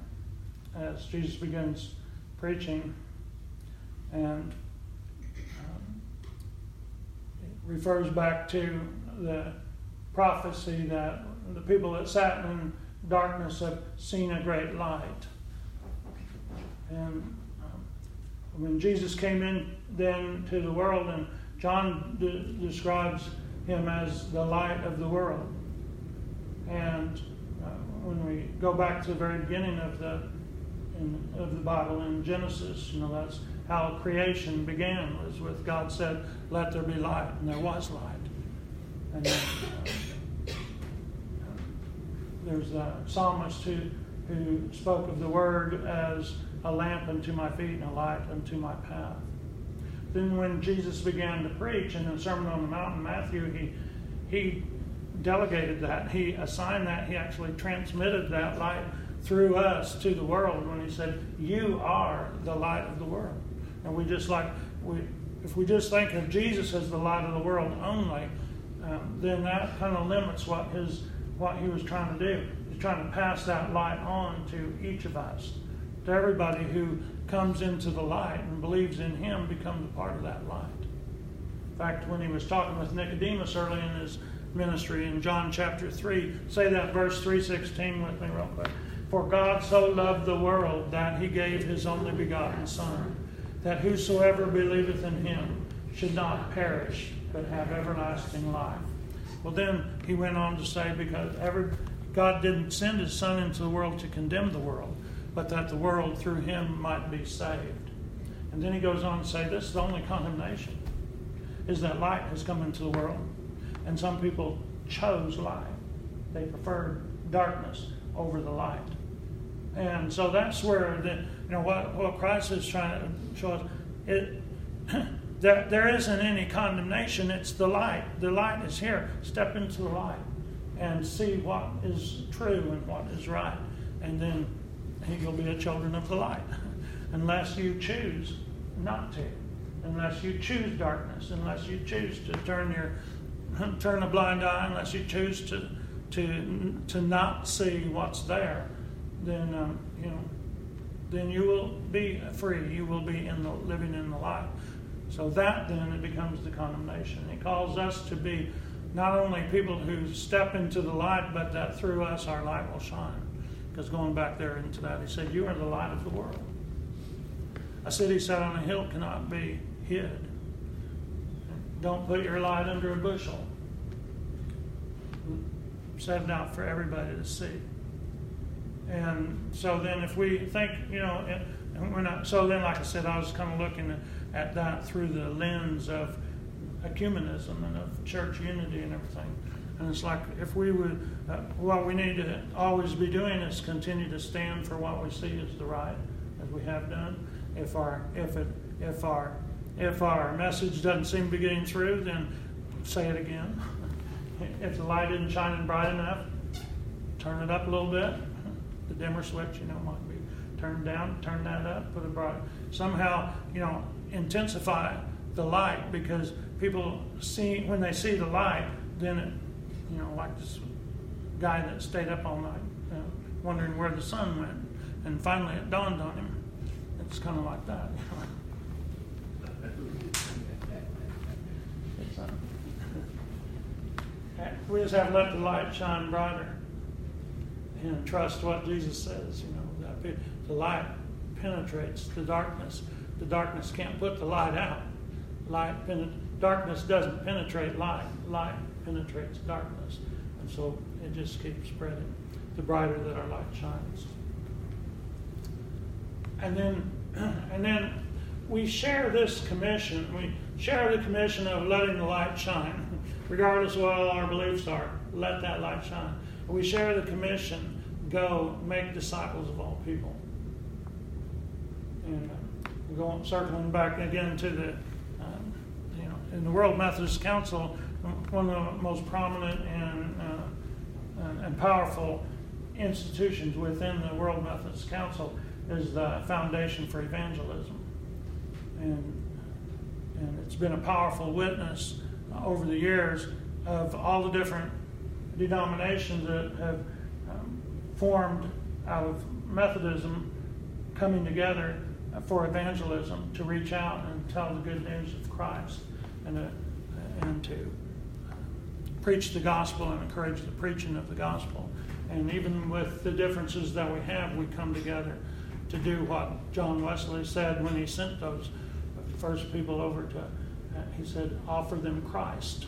as 0.76 1.04
Jesus 1.06 1.36
begins 1.36 1.94
preaching, 2.38 2.94
and 4.12 4.52
um, 5.60 6.02
refers 7.66 8.08
back 8.10 8.48
to 8.48 8.80
the 9.18 9.52
prophecy 10.14 10.86
that 10.88 11.24
the 11.54 11.60
people 11.60 11.92
that 11.92 12.08
sat 12.08 12.44
in 12.44 12.72
darkness 13.08 13.60
have 13.60 13.80
seen 13.96 14.32
a 14.32 14.42
great 14.42 14.74
light. 14.74 15.26
And 16.92 17.36
um, 17.62 17.84
when 18.56 18.78
Jesus 18.78 19.14
came 19.14 19.42
in 19.42 19.74
then 19.96 20.46
to 20.50 20.60
the 20.60 20.70
world, 20.70 21.08
and 21.08 21.26
John 21.58 22.16
de- 22.20 22.66
describes 22.66 23.30
him 23.66 23.88
as 23.88 24.30
the 24.32 24.44
light 24.44 24.82
of 24.84 24.98
the 24.98 25.08
world. 25.08 25.46
And 26.68 27.20
uh, 27.64 27.68
when 28.02 28.26
we 28.26 28.48
go 28.60 28.72
back 28.72 29.02
to 29.02 29.08
the 29.08 29.14
very 29.14 29.38
beginning 29.38 29.78
of 29.78 29.98
the 29.98 30.22
in, 30.98 31.28
of 31.38 31.52
the 31.52 31.60
Bible 31.60 32.02
in 32.02 32.22
Genesis, 32.24 32.92
you 32.92 33.00
know 33.00 33.12
that's 33.12 33.40
how 33.68 33.98
creation 34.02 34.64
began 34.64 35.24
was 35.24 35.40
with 35.40 35.64
God 35.64 35.90
said, 35.90 36.24
"Let 36.50 36.72
there 36.72 36.82
be 36.82 36.94
light," 36.94 37.32
and 37.40 37.48
there 37.48 37.58
was 37.58 37.90
light. 37.90 38.02
And 39.14 39.24
then, 39.24 39.40
uh, 40.48 40.52
there's 42.44 42.72
a 42.74 42.96
psalmist 43.06 43.62
who 43.62 43.78
who 44.28 44.68
spoke 44.72 45.08
of 45.08 45.20
the 45.20 45.28
word 45.28 45.84
as 45.86 46.34
a 46.64 46.72
lamp 46.72 47.08
unto 47.08 47.32
my 47.32 47.50
feet 47.50 47.80
and 47.80 47.84
a 47.84 47.90
light 47.92 48.20
unto 48.30 48.56
my 48.56 48.74
path. 48.74 49.16
Then 50.12 50.36
when 50.36 50.60
Jesus 50.60 51.00
began 51.00 51.42
to 51.42 51.48
preach 51.50 51.94
in 51.94 52.08
the 52.08 52.22
Sermon 52.22 52.46
on 52.46 52.62
the 52.62 52.68
Mount 52.68 52.96
in 52.96 53.02
Matthew, 53.02 53.50
he 53.52 53.72
he 54.28 54.62
delegated 55.22 55.80
that. 55.82 56.10
He 56.10 56.32
assigned 56.32 56.86
that. 56.86 57.08
He 57.08 57.16
actually 57.16 57.52
transmitted 57.52 58.30
that 58.30 58.58
light 58.58 58.84
through 59.22 59.56
us 59.56 60.00
to 60.02 60.14
the 60.14 60.24
world 60.24 60.66
when 60.66 60.84
he 60.84 60.90
said, 60.90 61.24
"You 61.38 61.80
are 61.82 62.30
the 62.44 62.54
light 62.54 62.84
of 62.84 62.98
the 62.98 63.04
world." 63.04 63.40
And 63.84 63.94
we 63.94 64.04
just 64.04 64.28
like 64.28 64.46
we, 64.84 64.98
if 65.44 65.56
we 65.56 65.64
just 65.64 65.90
think 65.90 66.12
of 66.14 66.28
Jesus 66.28 66.74
as 66.74 66.90
the 66.90 66.98
light 66.98 67.24
of 67.24 67.34
the 67.34 67.40
world 67.40 67.72
only, 67.82 68.28
um, 68.84 69.18
then 69.20 69.42
that 69.44 69.78
kind 69.78 69.96
of 69.96 70.08
limits 70.08 70.46
what 70.46 70.68
his 70.68 71.02
what 71.38 71.56
he 71.56 71.68
was 71.68 71.82
trying 71.82 72.18
to 72.18 72.36
do. 72.36 72.46
He's 72.70 72.80
trying 72.80 73.04
to 73.04 73.10
pass 73.12 73.44
that 73.44 73.72
light 73.72 73.98
on 73.98 74.46
to 74.50 74.86
each 74.86 75.04
of 75.04 75.16
us, 75.16 75.54
to 76.04 76.10
everybody 76.10 76.64
who 76.64 76.98
comes 77.26 77.62
into 77.62 77.90
the 77.90 78.02
light 78.02 78.40
and 78.40 78.60
believes 78.60 79.00
in 79.00 79.16
him 79.16 79.46
becomes 79.46 79.88
a 79.88 79.92
part 79.94 80.14
of 80.16 80.22
that 80.22 80.46
light. 80.48 80.66
In 81.72 81.78
fact, 81.78 82.08
when 82.08 82.20
he 82.20 82.28
was 82.28 82.46
talking 82.46 82.78
with 82.78 82.92
Nicodemus 82.92 83.56
early 83.56 83.80
in 83.80 84.00
his 84.00 84.18
ministry 84.54 85.06
in 85.06 85.22
John 85.22 85.50
chapter 85.50 85.90
3, 85.90 86.32
say 86.48 86.68
that 86.68 86.92
verse 86.92 87.22
316 87.22 88.02
with 88.02 88.20
me 88.20 88.28
real 88.34 88.48
quick. 88.54 88.68
For 89.10 89.24
God 89.24 89.62
so 89.62 89.86
loved 89.90 90.26
the 90.26 90.38
world 90.38 90.90
that 90.90 91.20
he 91.20 91.28
gave 91.28 91.64
his 91.64 91.86
only 91.86 92.12
begotten 92.12 92.66
Son, 92.66 93.16
that 93.62 93.80
whosoever 93.80 94.46
believeth 94.46 95.04
in 95.04 95.24
him 95.24 95.66
should 95.94 96.14
not 96.14 96.52
perish, 96.52 97.12
but 97.32 97.44
have 97.46 97.70
everlasting 97.72 98.52
life. 98.52 98.78
Well, 99.42 99.52
then 99.52 99.84
he 100.06 100.14
went 100.14 100.36
on 100.36 100.56
to 100.56 100.64
say, 100.64 100.94
because 100.96 101.34
every, 101.40 101.70
God 102.12 102.42
didn't 102.42 102.70
send 102.70 103.00
his 103.00 103.12
Son 103.12 103.42
into 103.42 103.62
the 103.62 103.68
world 103.68 103.98
to 104.00 104.08
condemn 104.08 104.52
the 104.52 104.58
world, 104.58 104.96
but 105.34 105.48
that 105.48 105.68
the 105.68 105.76
world 105.76 106.18
through 106.18 106.40
him 106.40 106.80
might 106.80 107.10
be 107.10 107.24
saved. 107.24 107.90
And 108.52 108.62
then 108.62 108.72
he 108.72 108.80
goes 108.80 109.02
on 109.02 109.22
to 109.22 109.28
say, 109.28 109.48
This 109.48 109.64
is 109.64 109.72
the 109.72 109.80
only 109.80 110.02
condemnation, 110.02 110.78
is 111.66 111.80
that 111.80 112.00
light 112.00 112.22
has 112.24 112.42
come 112.42 112.62
into 112.62 112.82
the 112.82 112.90
world. 112.90 113.18
And 113.86 113.98
some 113.98 114.20
people 114.20 114.58
chose 114.88 115.38
light. 115.38 115.64
They 116.32 116.44
preferred 116.44 117.02
darkness 117.30 117.86
over 118.16 118.40
the 118.40 118.50
light. 118.50 118.80
And 119.74 120.12
so 120.12 120.30
that's 120.30 120.62
where 120.62 121.00
the, 121.02 121.24
you 121.46 121.50
know 121.50 121.62
what, 121.62 121.94
what 121.94 122.18
Christ 122.18 122.50
is 122.50 122.66
trying 122.66 123.00
to 123.00 123.40
show 123.40 123.52
us. 123.52 123.70
It, 124.06 124.42
there, 125.40 125.66
there 125.68 125.94
isn't 125.94 126.20
any 126.20 126.46
condemnation, 126.46 127.30
it's 127.30 127.52
the 127.52 127.66
light. 127.66 128.04
The 128.20 128.30
light 128.30 128.64
is 128.64 128.78
here. 128.78 129.10
Step 129.22 129.56
into 129.56 129.82
the 129.82 129.88
light 129.88 130.18
and 130.78 131.06
see 131.06 131.36
what 131.36 131.68
is 131.84 132.22
true 132.32 132.70
and 132.72 132.86
what 132.86 133.06
is 133.16 133.28
right. 133.28 133.56
And 134.02 134.20
then 134.20 134.46
you'll 135.08 135.32
be 135.32 135.48
a 135.48 135.58
children 135.58 135.94
of 135.94 136.08
the 136.08 136.16
light. 136.16 136.42
unless 137.12 137.56
you 137.56 137.78
choose 137.78 138.34
not 138.78 139.12
to. 139.12 139.24
Unless 139.84 140.22
you 140.22 140.38
choose 140.38 140.78
darkness, 140.78 141.30
unless 141.30 141.66
you 141.66 141.80
choose 141.84 142.18
to 142.20 142.32
turn 142.44 142.72
your 142.72 142.92
turn 143.80 144.02
a 144.02 144.06
blind 144.06 144.42
eye, 144.42 144.66
unless 144.66 144.94
you 144.94 145.04
choose 145.04 145.48
to 145.50 145.68
to 146.10 146.80
to 146.88 147.00
not 147.00 147.48
see 147.48 147.80
what's 147.90 148.22
there, 148.22 148.68
then 149.24 149.54
um, 149.54 149.78
you 150.00 150.06
know, 150.06 150.20
then 151.10 151.30
you 151.30 151.42
will 151.42 151.68
be 151.90 152.22
free. 152.32 152.72
You 152.72 152.86
will 152.86 153.00
be 153.00 153.26
in 153.26 153.42
the 153.42 153.50
living 153.50 153.94
in 153.94 154.10
the 154.10 154.18
light. 154.18 154.48
So 155.10 155.28
that 155.30 155.68
then 155.68 155.92
it 155.92 156.00
becomes 156.00 156.42
the 156.42 156.50
condemnation. 156.50 157.28
It 157.30 157.42
calls 157.42 157.76
us 157.76 158.08
to 158.08 158.16
be 158.16 158.50
not 158.94 159.18
only 159.18 159.42
people 159.50 159.78
who 159.78 160.12
step 160.14 160.54
into 160.54 160.80
the 160.80 160.92
light, 160.92 161.32
but 161.34 161.52
that 161.52 161.78
through 161.78 162.04
us 162.04 162.28
our 162.28 162.44
light 162.44 162.70
will 162.72 162.80
shine. 162.80 163.21
Because 163.72 163.88
going 163.88 164.12
back 164.12 164.38
there 164.38 164.58
into 164.58 164.82
that, 164.82 165.00
he 165.00 165.06
said, 165.06 165.32
You 165.32 165.46
are 165.46 165.54
the 165.54 165.64
light 165.64 165.92
of 165.92 166.04
the 166.04 166.10
world. 166.10 166.38
A 167.84 167.90
city 167.90 168.18
set 168.18 168.42
on 168.42 168.56
a 168.56 168.60
hill 168.60 168.86
cannot 168.90 169.30
be 169.30 169.58
hid. 169.88 170.28
Don't 171.80 172.06
put 172.06 172.22
your 172.22 172.38
light 172.38 172.68
under 172.68 172.92
a 172.92 172.96
bushel. 172.96 173.44
Set 175.98 176.22
it 176.22 176.30
out 176.30 176.54
for 176.54 176.64
everybody 176.64 177.16
to 177.16 177.24
see. 177.24 177.60
And 178.88 179.50
so 179.52 179.80
then, 179.80 180.02
if 180.02 180.16
we 180.16 180.38
think, 180.38 180.72
you 180.90 180.98
know, 180.98 181.24
and 181.74 181.94
we're 181.94 182.02
not, 182.02 182.26
so 182.26 182.46
then, 182.46 182.62
like 182.62 182.78
I 182.78 182.82
said, 182.82 183.06
I 183.06 183.18
was 183.18 183.32
kind 183.32 183.52
of 183.54 183.58
looking 183.58 183.98
at 184.34 184.54
that 184.54 184.84
through 184.86 185.08
the 185.08 185.30
lens 185.30 185.88
of 185.88 186.18
ecumenism 186.84 187.64
and 187.64 187.76
of 187.76 188.04
church 188.04 188.40
unity 188.40 188.80
and 188.80 188.92
everything. 188.92 189.34
And 189.82 189.90
it's 189.90 190.04
like 190.04 190.20
if 190.40 190.54
we 190.54 190.70
would, 190.70 191.10
uh, 191.28 191.38
what 191.58 191.84
we 191.84 191.92
need 191.92 192.16
to 192.18 192.40
always 192.54 192.94
be 192.94 193.08
doing 193.08 193.40
is 193.40 193.60
continue 193.60 194.08
to 194.10 194.20
stand 194.20 194.64
for 194.64 194.76
what 194.76 195.02
we 195.02 195.10
see 195.10 195.42
as 195.44 195.58
the 195.58 195.64
right, 195.64 195.96
as 196.40 196.48
we 196.50 196.62
have 196.62 196.88
done. 196.88 197.26
If 197.56 197.74
our 197.74 198.06
if 198.14 198.36
it 198.36 198.46
if 198.80 199.02
our 199.02 199.36
if 199.76 200.00
our 200.00 200.36
message 200.36 200.82
doesn't 200.82 201.06
seem 201.06 201.24
to 201.24 201.30
be 201.32 201.38
getting 201.38 201.66
through, 201.66 202.04
then 202.04 202.28
say 202.84 203.08
it 203.08 203.16
again. 203.16 203.60
if 204.60 204.76
the 204.76 204.84
light 204.84 205.10
isn't 205.10 205.30
shining 205.30 205.66
bright 205.66 205.92
enough, 205.92 206.26
turn 207.18 207.42
it 207.42 207.50
up 207.50 207.66
a 207.66 207.70
little 207.70 207.90
bit. 207.90 208.14
The 208.86 208.94
dimmer 208.94 209.24
switch, 209.24 209.58
you 209.58 209.66
know, 209.66 209.80
might 209.80 210.08
be 210.08 210.14
turned 210.60 210.84
down. 210.84 211.20
Turn 211.22 211.42
that 211.42 211.66
up. 211.66 211.92
Put 211.92 212.04
it 212.04 212.14
bright. 212.14 212.40
Somehow, 212.70 213.32
you 213.52 213.58
know, 213.58 213.82
intensify 214.12 214.96
the 215.34 215.44
light 215.44 215.90
because 215.90 216.34
people 216.60 217.02
see 217.18 217.64
when 217.64 217.80
they 217.80 217.92
see 217.92 218.14
the 218.14 218.26
light, 218.26 218.68
then 219.00 219.18
it 219.18 219.32
you 219.92 219.98
know, 219.98 220.12
like 220.16 220.38
this 220.38 220.58
guy 221.40 221.60
that 221.60 221.82
stayed 221.82 222.08
up 222.08 222.24
all 222.24 222.38
night 222.38 222.60
uh, 222.92 222.96
wondering 223.42 223.76
where 223.76 223.90
the 223.90 224.02
sun 224.02 224.40
went, 224.40 224.68
and 225.04 225.20
finally 225.20 225.54
it 225.54 225.70
dawned 225.70 226.00
on 226.00 226.14
him. 226.14 226.44
It's 227.00 227.18
kind 227.18 227.38
of 227.38 227.44
like 227.44 227.66
that. 227.66 227.90
we 234.68 234.80
just 234.80 234.94
have 234.94 235.08
to 235.08 235.14
let 235.14 235.32
the 235.32 235.38
light 235.38 235.74
shine 235.74 236.10
brighter 236.10 236.56
and 237.82 238.06
trust 238.06 238.42
what 238.42 238.64
Jesus 238.64 239.02
says. 239.02 239.42
You 239.42 239.48
know 239.48 239.88
that 240.02 240.16
the 240.46 240.52
light 240.52 240.86
penetrates 241.40 242.06
the 242.08 242.22
darkness. 242.22 242.82
The 243.18 243.26
darkness 243.26 243.70
can't 243.70 243.98
put 244.00 244.18
the 244.18 244.24
light 244.24 244.56
out. 244.56 244.80
Light 245.48 245.74
darkness 246.40 246.82
doesn't 246.82 247.24
penetrate 247.24 247.78
light. 247.78 248.06
Light 248.28 248.54
penetrates 248.84 249.38
darkness, 249.38 249.98
and 250.40 250.50
so 250.50 250.78
it 251.04 251.12
just 251.12 251.42
keeps 251.42 251.68
spreading. 251.68 252.14
The 252.56 252.62
brighter 252.62 252.98
that 252.98 253.16
our 253.16 253.26
light 253.28 253.46
shines, 253.58 254.06
and 256.40 256.56
then 256.56 256.90
and 257.14 257.64
then 257.64 258.06
we 258.48 258.66
share 258.66 259.10
this 259.10 259.46
commission. 259.48 260.14
We 260.14 260.34
share 260.60 260.94
the 260.96 261.02
commission 261.02 261.46
of 261.46 261.66
letting 261.66 261.98
the 261.98 262.04
light 262.04 262.38
shine, 262.38 263.00
regardless 263.28 263.76
of 263.76 263.82
what 263.82 263.92
all 263.92 264.10
our 264.10 264.26
beliefs 264.26 264.66
are. 264.66 264.90
Let 265.14 265.40
that 265.42 265.60
light 265.60 265.84
shine. 265.84 266.14
We 266.48 266.62
share 266.62 266.98
the 267.00 267.10
commission. 267.10 267.82
Go 268.10 268.58
make 268.66 268.92
disciples 268.92 269.48
of 269.48 269.58
all 269.58 269.80
people. 269.84 270.14
And 272.06 272.30
uh, 272.30 272.94
going 272.96 273.24
circling 273.24 273.70
back 273.70 273.98
again 273.98 274.36
to 274.36 274.50
the, 274.50 274.68
um, 275.20 275.54
you 275.96 276.04
know, 276.04 276.14
in 276.32 276.44
the 276.44 276.50
World 276.50 276.76
Methodist 276.76 277.22
Council, 277.22 277.76
one 278.02 278.50
of 278.50 278.76
the 278.76 278.82
most 278.82 279.06
prominent 279.06 279.60
and, 279.66 280.20
uh, 280.20 281.44
and 281.46 281.58
powerful 281.58 282.24
institutions 282.76 283.56
within 283.56 284.02
the 284.08 284.14
World 284.14 284.44
Methodist 284.44 284.90
Council 284.90 285.38
is 285.70 285.94
the 285.94 286.22
Foundation 286.26 286.86
for 286.88 287.00
Evangelism. 287.00 287.78
And, 288.80 289.22
and 290.18 290.38
it's 290.44 290.56
been 290.56 290.72
a 290.72 290.78
powerful 290.78 291.32
witness 291.32 292.00
over 292.44 292.64
the 292.64 292.76
years 292.76 293.28
of 293.66 293.94
all 293.94 294.24
the 294.24 294.36
different 294.36 294.70
denominations 295.38 296.26
that 296.26 296.52
have 296.58 296.80
um, 297.30 297.62
formed 297.96 298.50
out 298.88 299.04
of 299.04 299.24
Methodism 299.46 300.30
coming 300.94 301.24
together 301.24 301.78
for 302.26 302.46
evangelism 302.46 303.30
to 303.34 303.44
reach 303.44 303.72
out 303.72 304.04
and 304.06 304.28
tell 304.28 304.54
the 304.54 304.60
good 304.60 304.84
news 304.84 305.14
of 305.14 305.30
Christ 305.30 305.80
and 306.26 306.36
to, 306.36 306.50
and 307.22 307.42
to 307.44 307.70
preach 309.02 309.32
the 309.32 309.40
gospel 309.40 309.90
and 309.90 310.02
encourage 310.02 310.40
the 310.40 310.52
preaching 310.52 310.96
of 310.96 311.08
the 311.08 311.14
gospel. 311.14 311.68
And 312.10 312.32
even 312.32 312.70
with 312.70 313.02
the 313.02 313.10
differences 313.10 313.74
that 313.74 313.92
we 313.92 314.00
have, 314.00 314.36
we 314.36 314.46
come 314.46 314.74
together 314.74 315.16
to 315.70 315.78
do 315.78 316.04
what 316.04 316.52
John 316.52 316.82
Wesley 316.82 317.24
said 317.24 317.64
when 317.64 317.76
he 317.76 317.86
sent 317.86 318.20
those 318.20 318.50
first 319.18 319.52
people 319.52 319.80
over 319.80 320.02
to, 320.04 320.24
he 320.96 321.04
said, 321.04 321.38
offer 321.48 321.76
them 321.76 322.02
Christ. 322.02 322.66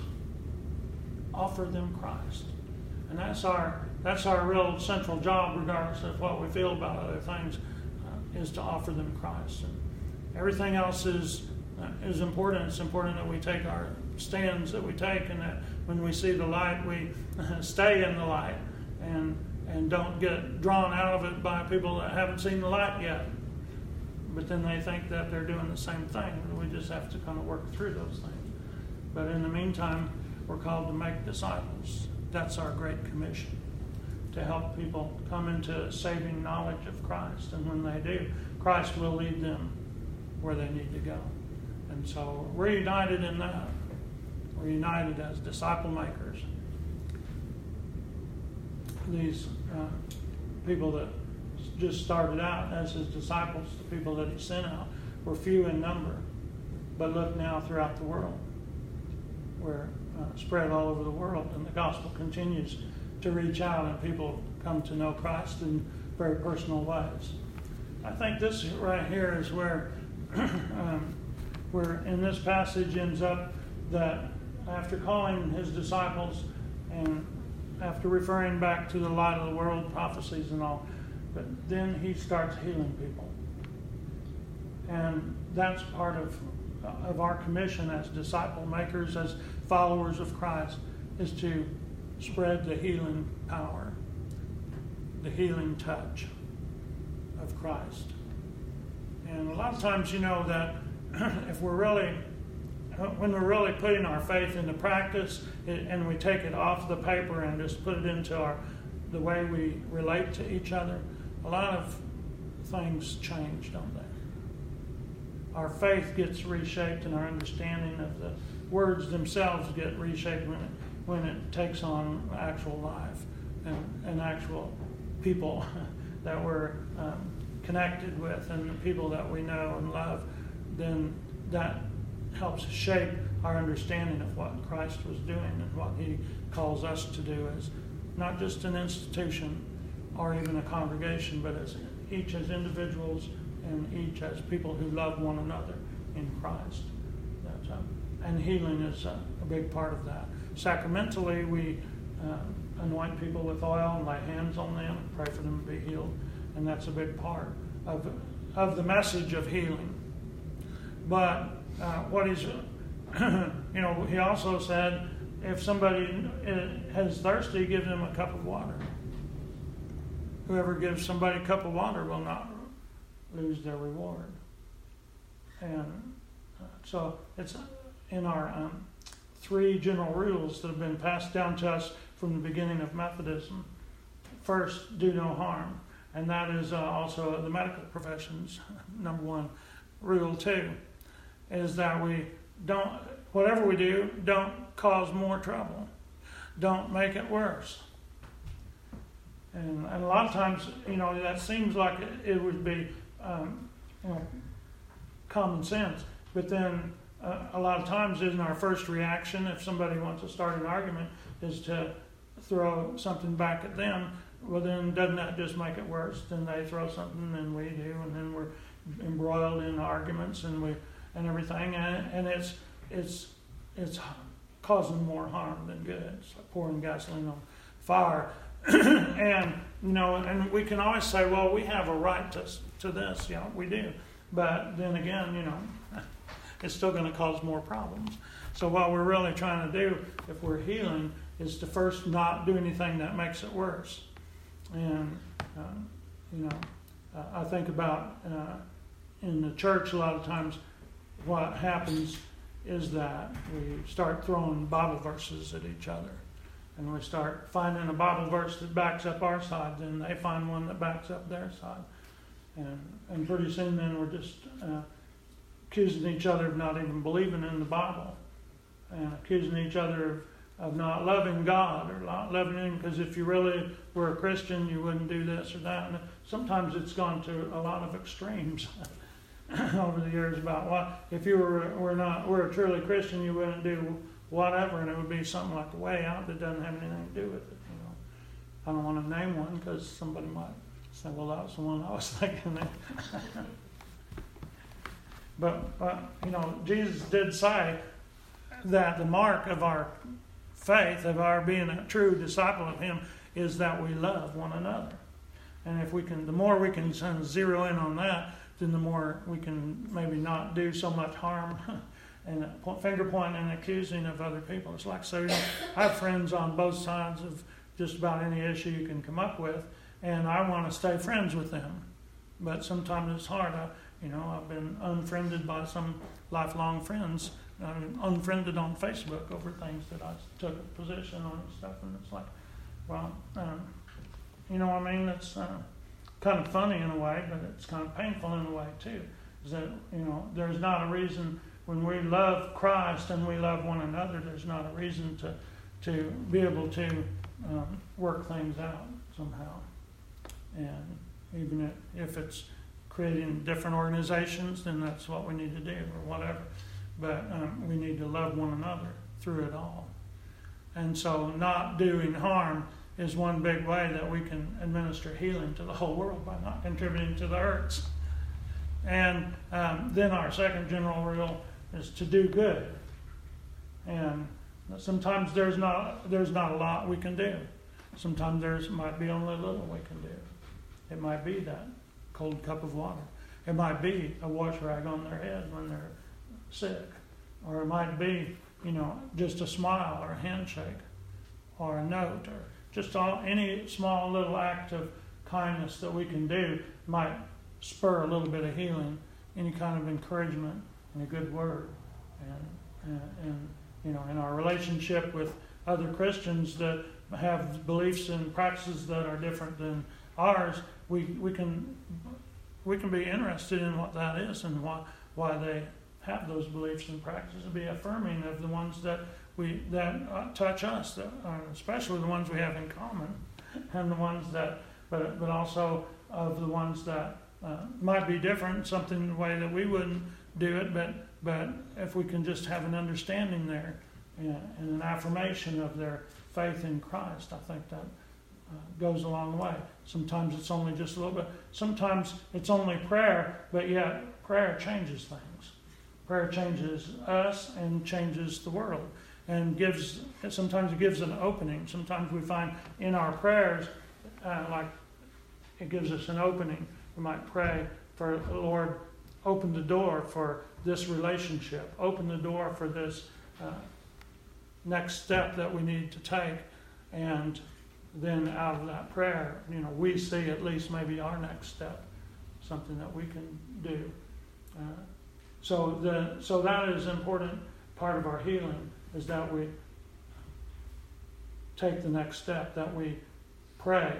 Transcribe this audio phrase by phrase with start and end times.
[1.32, 2.44] Offer them Christ.
[3.10, 7.20] And that's our, that's our real central job, regardless of what we feel about other
[7.20, 7.58] things
[8.34, 9.62] is to offer them Christ.
[9.62, 11.42] And everything else is
[11.80, 12.68] uh, is important.
[12.68, 16.32] It's important that we take our stands that we take, and that when we see
[16.32, 17.10] the light, we
[17.60, 18.56] stay in the light,
[19.02, 19.36] and
[19.68, 23.26] and don't get drawn out of it by people that haven't seen the light yet.
[24.34, 26.32] But then they think that they're doing the same thing.
[26.58, 28.52] We just have to kind of work through those things.
[29.14, 30.10] But in the meantime,
[30.46, 32.08] we're called to make disciples.
[32.30, 33.56] That's our great commission
[34.32, 37.52] to help people come into saving knowledge of Christ.
[37.52, 39.70] And when they do, Christ will lead them
[40.40, 41.18] where they need to go.
[41.90, 43.68] And so we're united in that.
[44.68, 46.38] United as disciple makers.
[49.08, 49.86] These uh,
[50.66, 51.08] people that
[51.78, 54.88] just started out as his disciples, the people that he sent out,
[55.24, 56.16] were few in number.
[56.98, 58.38] But look now throughout the world.
[59.60, 62.76] We're uh, spread all over the world, and the gospel continues
[63.22, 65.84] to reach out and people come to know Christ in
[66.18, 67.32] very personal ways.
[68.04, 69.92] I think this right here is where,
[70.36, 71.14] um,
[71.72, 73.54] where in this passage ends up
[73.90, 74.26] that
[74.68, 76.44] after calling his disciples
[76.90, 77.26] and
[77.82, 80.86] after referring back to the light of the world, prophecies and all,
[81.34, 83.28] but then he starts healing people.
[84.88, 86.38] And that's part of,
[87.06, 89.36] of our commission as disciple makers, as
[89.68, 90.78] followers of Christ,
[91.18, 91.66] is to
[92.20, 93.92] spread the healing power,
[95.22, 96.26] the healing touch
[97.42, 98.06] of Christ.
[99.28, 100.76] And a lot of times, you know, that
[101.50, 102.14] if we're really,
[102.98, 107.42] when we're really putting our faith into practice and we take it off the paper
[107.42, 108.58] and just put it into our,
[109.12, 111.00] the way we relate to each other,
[111.44, 111.96] a lot of
[112.64, 114.00] things change, don't they?
[115.54, 118.32] Our faith gets reshaped and our understanding of the
[118.70, 120.70] words themselves get reshaped when it
[121.06, 123.20] when it takes on actual life
[123.66, 124.72] and, and actual
[125.22, 125.64] people
[126.24, 127.30] that we're um,
[127.62, 130.24] connected with and the people that we know and love,
[130.76, 131.12] then
[131.50, 131.82] that
[132.36, 133.10] helps shape
[133.44, 136.18] our understanding of what Christ was doing and what he
[136.50, 137.70] calls us to do as
[138.16, 139.64] not just an institution
[140.16, 141.76] or even a congregation, but as
[142.10, 143.28] each as individuals
[143.64, 145.74] and each as people who love one another
[146.14, 146.82] in Christ.
[147.72, 147.88] Um,
[148.22, 151.78] and healing is a, a big part of that sacramentally, we
[152.22, 152.36] uh,
[152.82, 155.78] anoint people with oil and lay hands on them and pray for them to be
[155.78, 156.16] healed.
[156.56, 157.48] And that's a big part
[157.86, 158.06] of,
[158.56, 159.92] of the message of healing.
[161.08, 162.42] But uh, what he's,
[163.20, 165.08] you know, he also said
[165.42, 168.74] if somebody is thirsty, give them a cup of water.
[170.48, 172.50] Whoever gives somebody a cup of water will not
[173.34, 174.32] lose their reward.
[175.60, 176.14] And
[176.60, 177.56] uh, so it's
[178.10, 178.86] in our um,
[179.40, 183.64] three general rules that have been passed down to us from the beginning of Methodism.
[184.42, 185.80] First, do no harm,
[186.14, 188.60] and that is uh, also the medical profession's
[188.98, 189.48] number one
[190.00, 190.70] rule too,
[191.50, 192.26] is that we
[192.66, 193.00] don't
[193.32, 195.88] whatever we do don't cause more trouble.
[196.58, 197.82] don't make it worse.
[199.52, 202.88] And, and a lot of times, you know, that seems like it, it would be,
[203.22, 203.68] um,
[204.02, 204.26] you know,
[205.28, 206.04] common sense.
[206.32, 210.28] But then uh, a lot of times, isn't our first reaction if somebody wants to
[210.28, 211.08] start an argument
[211.42, 211.94] is to
[212.42, 214.12] throw something back at them?
[214.42, 216.22] Well, then doesn't that just make it worse?
[216.28, 218.48] Then they throw something, and we do, and then we're
[219.00, 220.76] embroiled in arguments and we
[221.14, 222.54] and everything, and, and it's
[222.90, 223.28] it's
[223.76, 223.98] it's
[224.62, 226.18] causing more harm than good.
[226.20, 227.40] It's like pouring gasoline on
[227.80, 228.30] fire.
[228.66, 232.44] and you know, and we can always say, well, we have a right to
[232.80, 233.28] to this.
[233.28, 233.92] Yeah, we do.
[234.32, 235.58] But then again, you know,
[236.62, 238.16] it's still going to cause more problems.
[238.54, 239.96] So what we're really trying to do,
[240.28, 244.04] if we're healing, is to first not do anything that makes it worse.
[244.72, 245.16] And
[245.58, 245.62] uh,
[246.32, 246.56] you know,
[247.16, 248.56] uh, I think about uh,
[249.22, 250.58] in the church a lot of times
[251.26, 252.18] what happens
[252.66, 256.10] is that we start throwing Bible verses at each other.
[256.76, 260.48] And we start finding a Bible verse that backs up our side, then they find
[260.48, 261.84] one that backs up their side.
[262.56, 264.80] And, and pretty soon then we're just uh,
[265.70, 268.16] accusing each other of not even believing in the Bible
[268.90, 270.22] and accusing each other of,
[270.58, 274.68] of not loving God or not loving Him because if you really were a Christian,
[274.68, 275.90] you wouldn't do this or that.
[275.90, 278.68] And sometimes it's gone to a lot of extremes.
[279.78, 283.34] over the years about what if you were were not were a truly Christian, you
[283.34, 283.96] wouldn't do
[284.30, 287.20] whatever, and it would be something like the way out that doesn't have anything to
[287.20, 287.56] do with it.
[287.70, 287.92] You know,
[288.66, 290.50] I don't want to name one because somebody might
[290.92, 292.58] say, "Well, that was the one I was thinking."
[295.38, 297.78] but but you know, Jesus did say
[298.64, 299.88] that the mark of our
[300.54, 303.00] faith, of our being a true disciple of Him,
[303.34, 304.96] is that we love one another.
[305.66, 308.78] And if we can, the more we can uh, zero in on that, then the
[308.78, 311.58] more we can maybe not do so much harm
[312.26, 312.46] and
[312.80, 314.74] finger pointing and accusing of other people.
[314.74, 315.22] It's like so.
[315.22, 315.38] You know,
[315.76, 317.42] I have friends on both sides of
[317.76, 319.62] just about any issue you can come up with,
[320.02, 321.82] and I want to stay friends with them.
[322.40, 323.54] But sometimes it's hard.
[323.54, 323.68] I,
[324.02, 327.32] you know, I've been unfriended by some lifelong friends.
[327.62, 331.96] I'm unfriended on Facebook over things that I took a position on and stuff, and
[332.02, 332.26] it's like,
[332.88, 333.62] well, um,
[334.50, 335.08] you know what I mean?
[335.08, 335.58] It's uh,
[336.24, 339.02] kind of funny in a way, but it's kind of painful in a way too.
[339.44, 343.64] Is that you know there's not a reason when we love Christ and we love
[343.64, 345.34] one another, there's not a reason to
[345.82, 347.04] to be able to
[347.50, 349.52] um, work things out somehow.
[350.56, 350.98] And
[351.36, 352.44] even if it's
[352.88, 356.40] creating different organizations, then that's what we need to do or whatever.
[356.98, 359.88] But um, we need to love one another through it all.
[360.74, 362.66] And so, not doing harm
[362.98, 366.62] is one big way that we can administer healing to the whole world by not
[366.62, 367.82] contributing to the hurts.
[368.86, 371.40] And um, then our second general rule
[371.72, 372.66] is to do good.
[373.86, 374.26] And
[374.78, 377.34] sometimes there's not there's not a lot we can do.
[377.96, 380.14] Sometimes there's might be only a little we can do.
[380.90, 381.66] It might be that
[382.12, 383.02] cold cup of water.
[383.46, 385.90] It might be a wash rag on their head when they're
[386.50, 386.88] sick,
[387.46, 390.80] or it might be you know just a smile or a handshake,
[391.58, 394.90] or a note, or just all, any small little act of
[395.24, 397.16] kindness that we can do might
[397.60, 398.98] spur a little bit of healing,
[399.36, 400.60] any kind of encouragement
[400.94, 401.68] and a good word.
[402.20, 403.48] And, and, and
[403.84, 405.32] you know, in our relationship with
[405.66, 406.84] other Christians that
[407.16, 409.84] have beliefs and practices that are different than
[410.18, 410.56] ours,
[410.88, 411.76] we, we can
[412.64, 414.82] we can be interested in what that is and why
[415.14, 415.62] why they
[416.00, 419.00] have those beliefs and practices, and be affirming of the ones that
[419.36, 423.08] we that uh, touch us, that, uh, especially the ones we have in common,
[423.72, 428.66] and the ones that, but but also of the ones that uh, might be different,
[428.66, 430.02] something in the way that we wouldn't
[430.38, 433.80] do it, but but if we can just have an understanding there
[434.18, 436.02] and, and an affirmation of their
[436.34, 439.54] faith in Christ, I think that uh, goes a long way.
[439.84, 441.26] Sometimes it's only just a little bit.
[441.50, 445.52] Sometimes it's only prayer, but yet prayer changes things.
[446.06, 448.86] Prayer changes us and changes the world
[449.28, 451.66] and gives sometimes it gives an opening.
[451.66, 453.66] Sometimes we find in our prayers,
[454.24, 454.66] uh, like
[455.58, 456.66] it gives us an opening.
[456.96, 458.80] We might pray for Lord,
[459.24, 463.08] open the door for this relationship, open the door for this
[463.42, 463.52] uh,
[464.64, 466.38] next step that we need to take,
[466.92, 467.40] and
[467.94, 471.84] then out of that prayer, you know, we see at least maybe our next step,
[472.46, 473.90] something that we can do.
[474.56, 474.62] Uh,
[475.40, 477.38] so the so that is an important
[477.76, 479.48] part of our healing is that we
[481.56, 482.98] take the next step, that we
[483.58, 483.96] pray,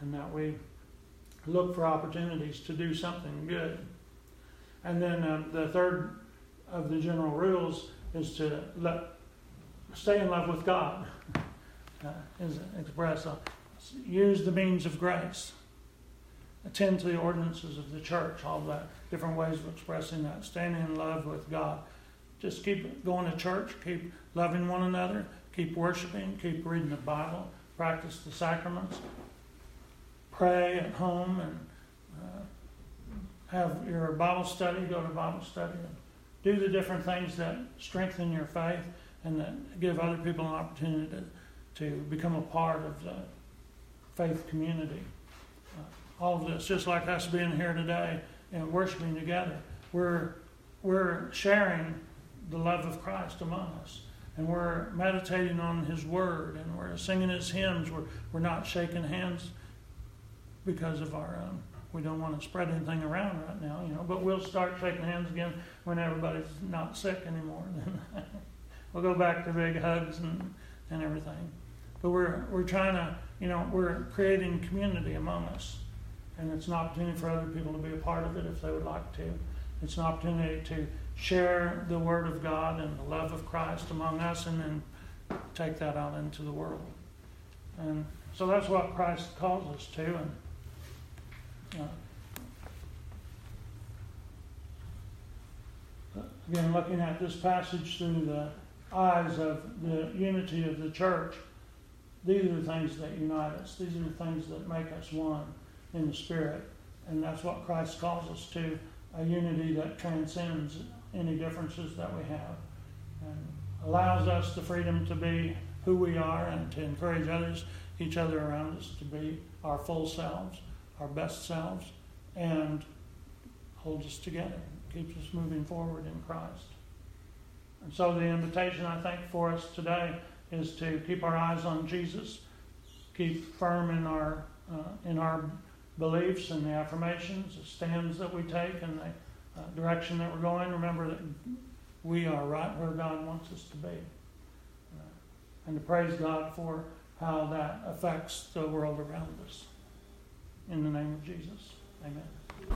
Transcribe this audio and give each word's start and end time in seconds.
and 0.00 0.12
that 0.14 0.32
we 0.32 0.54
look 1.46 1.74
for 1.74 1.86
opportunities 1.86 2.60
to 2.60 2.72
do 2.72 2.94
something 2.94 3.46
good. 3.46 3.78
And 4.84 5.00
then 5.00 5.22
um, 5.24 5.46
the 5.52 5.68
third 5.68 6.20
of 6.70 6.90
the 6.90 7.00
general 7.00 7.32
rules 7.32 7.90
is 8.14 8.36
to 8.36 8.62
stay 9.94 10.20
in 10.20 10.30
love 10.30 10.48
with 10.48 10.64
God. 10.64 11.06
uh, 12.04 12.12
is 12.40 12.58
expressed. 12.78 13.26
Uh, 13.26 13.36
use 14.06 14.44
the 14.44 14.52
means 14.52 14.86
of 14.86 14.98
grace. 14.98 15.52
Attend 16.66 17.00
to 17.00 17.06
the 17.06 17.16
ordinances 17.16 17.78
of 17.78 17.90
the 17.90 18.00
church, 18.00 18.44
all 18.44 18.60
that 18.60 18.88
different 19.10 19.36
ways 19.36 19.54
of 19.54 19.68
expressing 19.68 20.22
that. 20.24 20.44
Standing 20.44 20.82
in 20.82 20.94
love 20.94 21.26
with 21.26 21.50
God. 21.50 21.80
Just 22.40 22.64
keep 22.64 23.04
going 23.04 23.30
to 23.30 23.36
church, 23.36 23.74
keep 23.84 24.12
loving 24.34 24.66
one 24.66 24.82
another, 24.82 25.26
keep 25.54 25.76
worshiping, 25.76 26.38
keep 26.40 26.64
reading 26.64 26.88
the 26.88 26.96
Bible, 26.96 27.48
practice 27.76 28.20
the 28.24 28.32
sacraments, 28.32 28.98
pray 30.32 30.78
at 30.78 30.92
home, 30.92 31.40
and 31.40 31.66
uh, 32.22 33.56
have 33.56 33.86
your 33.86 34.12
Bible 34.12 34.44
study, 34.44 34.80
go 34.86 35.02
to 35.02 35.08
Bible 35.08 35.44
study, 35.44 35.74
and 35.74 35.96
do 36.42 36.58
the 36.58 36.68
different 36.68 37.04
things 37.04 37.36
that 37.36 37.58
strengthen 37.78 38.32
your 38.32 38.46
faith 38.46 38.84
and 39.24 39.38
that 39.38 39.80
give 39.80 39.98
other 39.98 40.16
people 40.16 40.46
an 40.46 40.54
opportunity 40.54 41.10
to, 41.74 41.90
to 41.90 41.96
become 42.02 42.34
a 42.34 42.42
part 42.42 42.82
of 42.84 43.04
the 43.04 43.16
faith 44.14 44.48
community. 44.48 45.02
Uh, 45.78 46.24
all 46.24 46.36
of 46.36 46.50
this, 46.50 46.66
just 46.66 46.86
like 46.86 47.06
us 47.06 47.26
being 47.26 47.54
here 47.56 47.74
today 47.74 48.20
and 48.52 48.72
worshiping 48.72 49.14
together, 49.14 49.58
we're, 49.92 50.36
we're 50.82 51.30
sharing 51.32 51.94
the 52.50 52.58
love 52.58 52.84
of 52.84 53.02
Christ 53.02 53.40
among 53.40 53.78
us. 53.82 54.02
And 54.36 54.48
we're 54.48 54.90
meditating 54.90 55.60
on 55.60 55.84
His 55.86 56.04
Word 56.04 56.56
and 56.56 56.78
we're 56.78 56.96
singing 56.96 57.28
His 57.28 57.50
hymns. 57.50 57.90
We're, 57.90 58.04
we're 58.32 58.40
not 58.40 58.66
shaking 58.66 59.04
hands 59.04 59.50
because 60.66 61.00
of 61.00 61.14
our, 61.14 61.42
um, 61.42 61.62
we 61.92 62.02
don't 62.02 62.20
want 62.20 62.38
to 62.38 62.44
spread 62.44 62.68
anything 62.68 63.02
around 63.02 63.40
right 63.46 63.60
now, 63.62 63.82
you 63.86 63.94
know, 63.94 64.04
but 64.06 64.22
we'll 64.22 64.40
start 64.40 64.74
shaking 64.80 65.02
hands 65.02 65.30
again 65.30 65.54
when 65.84 65.98
everybody's 65.98 66.46
not 66.68 66.96
sick 66.96 67.22
anymore. 67.26 67.64
we'll 68.92 69.02
go 69.02 69.14
back 69.14 69.44
to 69.44 69.52
big 69.52 69.80
hugs 69.80 70.18
and, 70.18 70.54
and 70.90 71.02
everything. 71.02 71.50
But 72.02 72.10
we're, 72.10 72.44
we're 72.50 72.62
trying 72.62 72.94
to, 72.94 73.16
you 73.40 73.48
know, 73.48 73.68
we're 73.72 74.06
creating 74.14 74.60
community 74.60 75.14
among 75.14 75.44
us. 75.46 75.78
And 76.38 76.52
it's 76.52 76.68
an 76.68 76.72
opportunity 76.72 77.18
for 77.18 77.28
other 77.28 77.46
people 77.48 77.72
to 77.72 77.78
be 77.78 77.92
a 77.92 77.98
part 77.98 78.24
of 78.24 78.36
it 78.36 78.46
if 78.46 78.62
they 78.62 78.70
would 78.70 78.84
like 78.84 79.12
to. 79.16 79.30
It's 79.82 79.96
an 79.98 80.04
opportunity 80.04 80.62
to 80.68 80.86
share 81.20 81.84
the 81.88 81.98
Word 81.98 82.26
of 82.26 82.42
God 82.42 82.80
and 82.80 82.98
the 82.98 83.02
love 83.02 83.32
of 83.32 83.44
Christ 83.44 83.90
among 83.90 84.20
us 84.20 84.46
and 84.46 84.60
then 84.60 84.82
take 85.54 85.78
that 85.78 85.96
out 85.96 86.16
into 86.18 86.42
the 86.42 86.50
world. 86.50 86.80
And 87.78 88.06
so 88.34 88.46
that's 88.46 88.68
what 88.68 88.94
Christ 88.94 89.38
calls 89.38 89.76
us 89.76 89.86
to. 89.96 90.04
And 90.04 90.30
uh, 96.16 96.22
again, 96.50 96.72
looking 96.72 97.00
at 97.00 97.20
this 97.20 97.36
passage 97.36 97.98
through 97.98 98.24
the 98.24 98.48
eyes 98.92 99.38
of 99.38 99.62
the 99.82 100.10
unity 100.16 100.66
of 100.68 100.80
the 100.80 100.90
church, 100.90 101.34
these 102.24 102.46
are 102.46 102.60
the 102.60 102.72
things 102.72 102.98
that 102.98 103.10
unite 103.18 103.52
us. 103.54 103.76
These 103.78 103.94
are 103.96 104.04
the 104.04 104.24
things 104.24 104.46
that 104.48 104.66
make 104.68 104.90
us 104.92 105.12
one 105.12 105.44
in 105.92 106.08
the 106.08 106.14
Spirit. 106.14 106.62
And 107.08 107.22
that's 107.22 107.44
what 107.44 107.66
Christ 107.66 108.00
calls 108.00 108.30
us 108.30 108.48
to 108.52 108.78
a 109.18 109.24
unity 109.24 109.74
that 109.74 109.98
transcends 109.98 110.78
any 111.14 111.36
differences 111.36 111.96
that 111.96 112.14
we 112.16 112.22
have 112.24 112.56
and 113.22 113.48
allows 113.84 114.28
us 114.28 114.54
the 114.54 114.62
freedom 114.62 115.06
to 115.06 115.14
be 115.14 115.56
who 115.84 115.96
we 115.96 116.16
are 116.16 116.46
and 116.46 116.70
to 116.72 116.82
encourage 116.82 117.28
others, 117.28 117.64
each 117.98 118.16
other 118.16 118.38
around 118.38 118.76
us, 118.76 118.94
to 118.98 119.04
be 119.04 119.40
our 119.64 119.78
full 119.78 120.06
selves, 120.06 120.60
our 121.00 121.08
best 121.08 121.46
selves, 121.46 121.86
and 122.36 122.84
holds 123.76 124.06
us 124.06 124.18
together, 124.18 124.60
keeps 124.92 125.16
us 125.16 125.32
moving 125.32 125.64
forward 125.64 126.06
in 126.06 126.22
Christ. 126.26 126.66
And 127.82 127.92
so 127.92 128.14
the 128.14 128.24
invitation 128.24 128.84
I 128.84 129.00
think 129.02 129.30
for 129.30 129.50
us 129.50 129.66
today 129.74 130.16
is 130.52 130.72
to 130.76 131.00
keep 131.06 131.22
our 131.24 131.36
eyes 131.36 131.64
on 131.64 131.86
Jesus, 131.86 132.40
keep 133.16 133.54
firm 133.56 133.90
in 133.90 134.06
our 134.06 134.44
uh, 134.70 135.08
in 135.08 135.18
our 135.18 135.50
beliefs 135.98 136.50
and 136.50 136.64
the 136.64 136.70
affirmations, 136.70 137.56
the 137.56 137.64
stands 137.64 138.18
that 138.18 138.32
we 138.32 138.42
take, 138.42 138.82
and 138.82 139.00
the 139.00 139.06
uh, 139.60 139.76
direction 139.76 140.18
that 140.18 140.32
we're 140.32 140.40
going. 140.40 140.70
Remember 140.70 141.08
that 141.08 141.18
we 142.02 142.26
are 142.26 142.46
right 142.46 142.76
where 142.78 142.90
God 142.90 143.26
wants 143.26 143.52
us 143.52 143.64
to 143.70 143.76
be, 143.76 143.88
uh, 143.88 145.02
and 145.66 145.78
to 145.78 145.84
praise 145.84 146.14
God 146.14 146.54
for 146.54 146.84
how 147.20 147.46
that 147.46 147.82
affects 147.86 148.48
the 148.54 148.66
world 148.66 148.98
around 148.98 149.38
us. 149.46 149.66
In 150.70 150.84
the 150.84 150.90
name 150.90 151.12
of 151.12 151.24
Jesus, 151.24 151.74
Amen. 152.04 152.39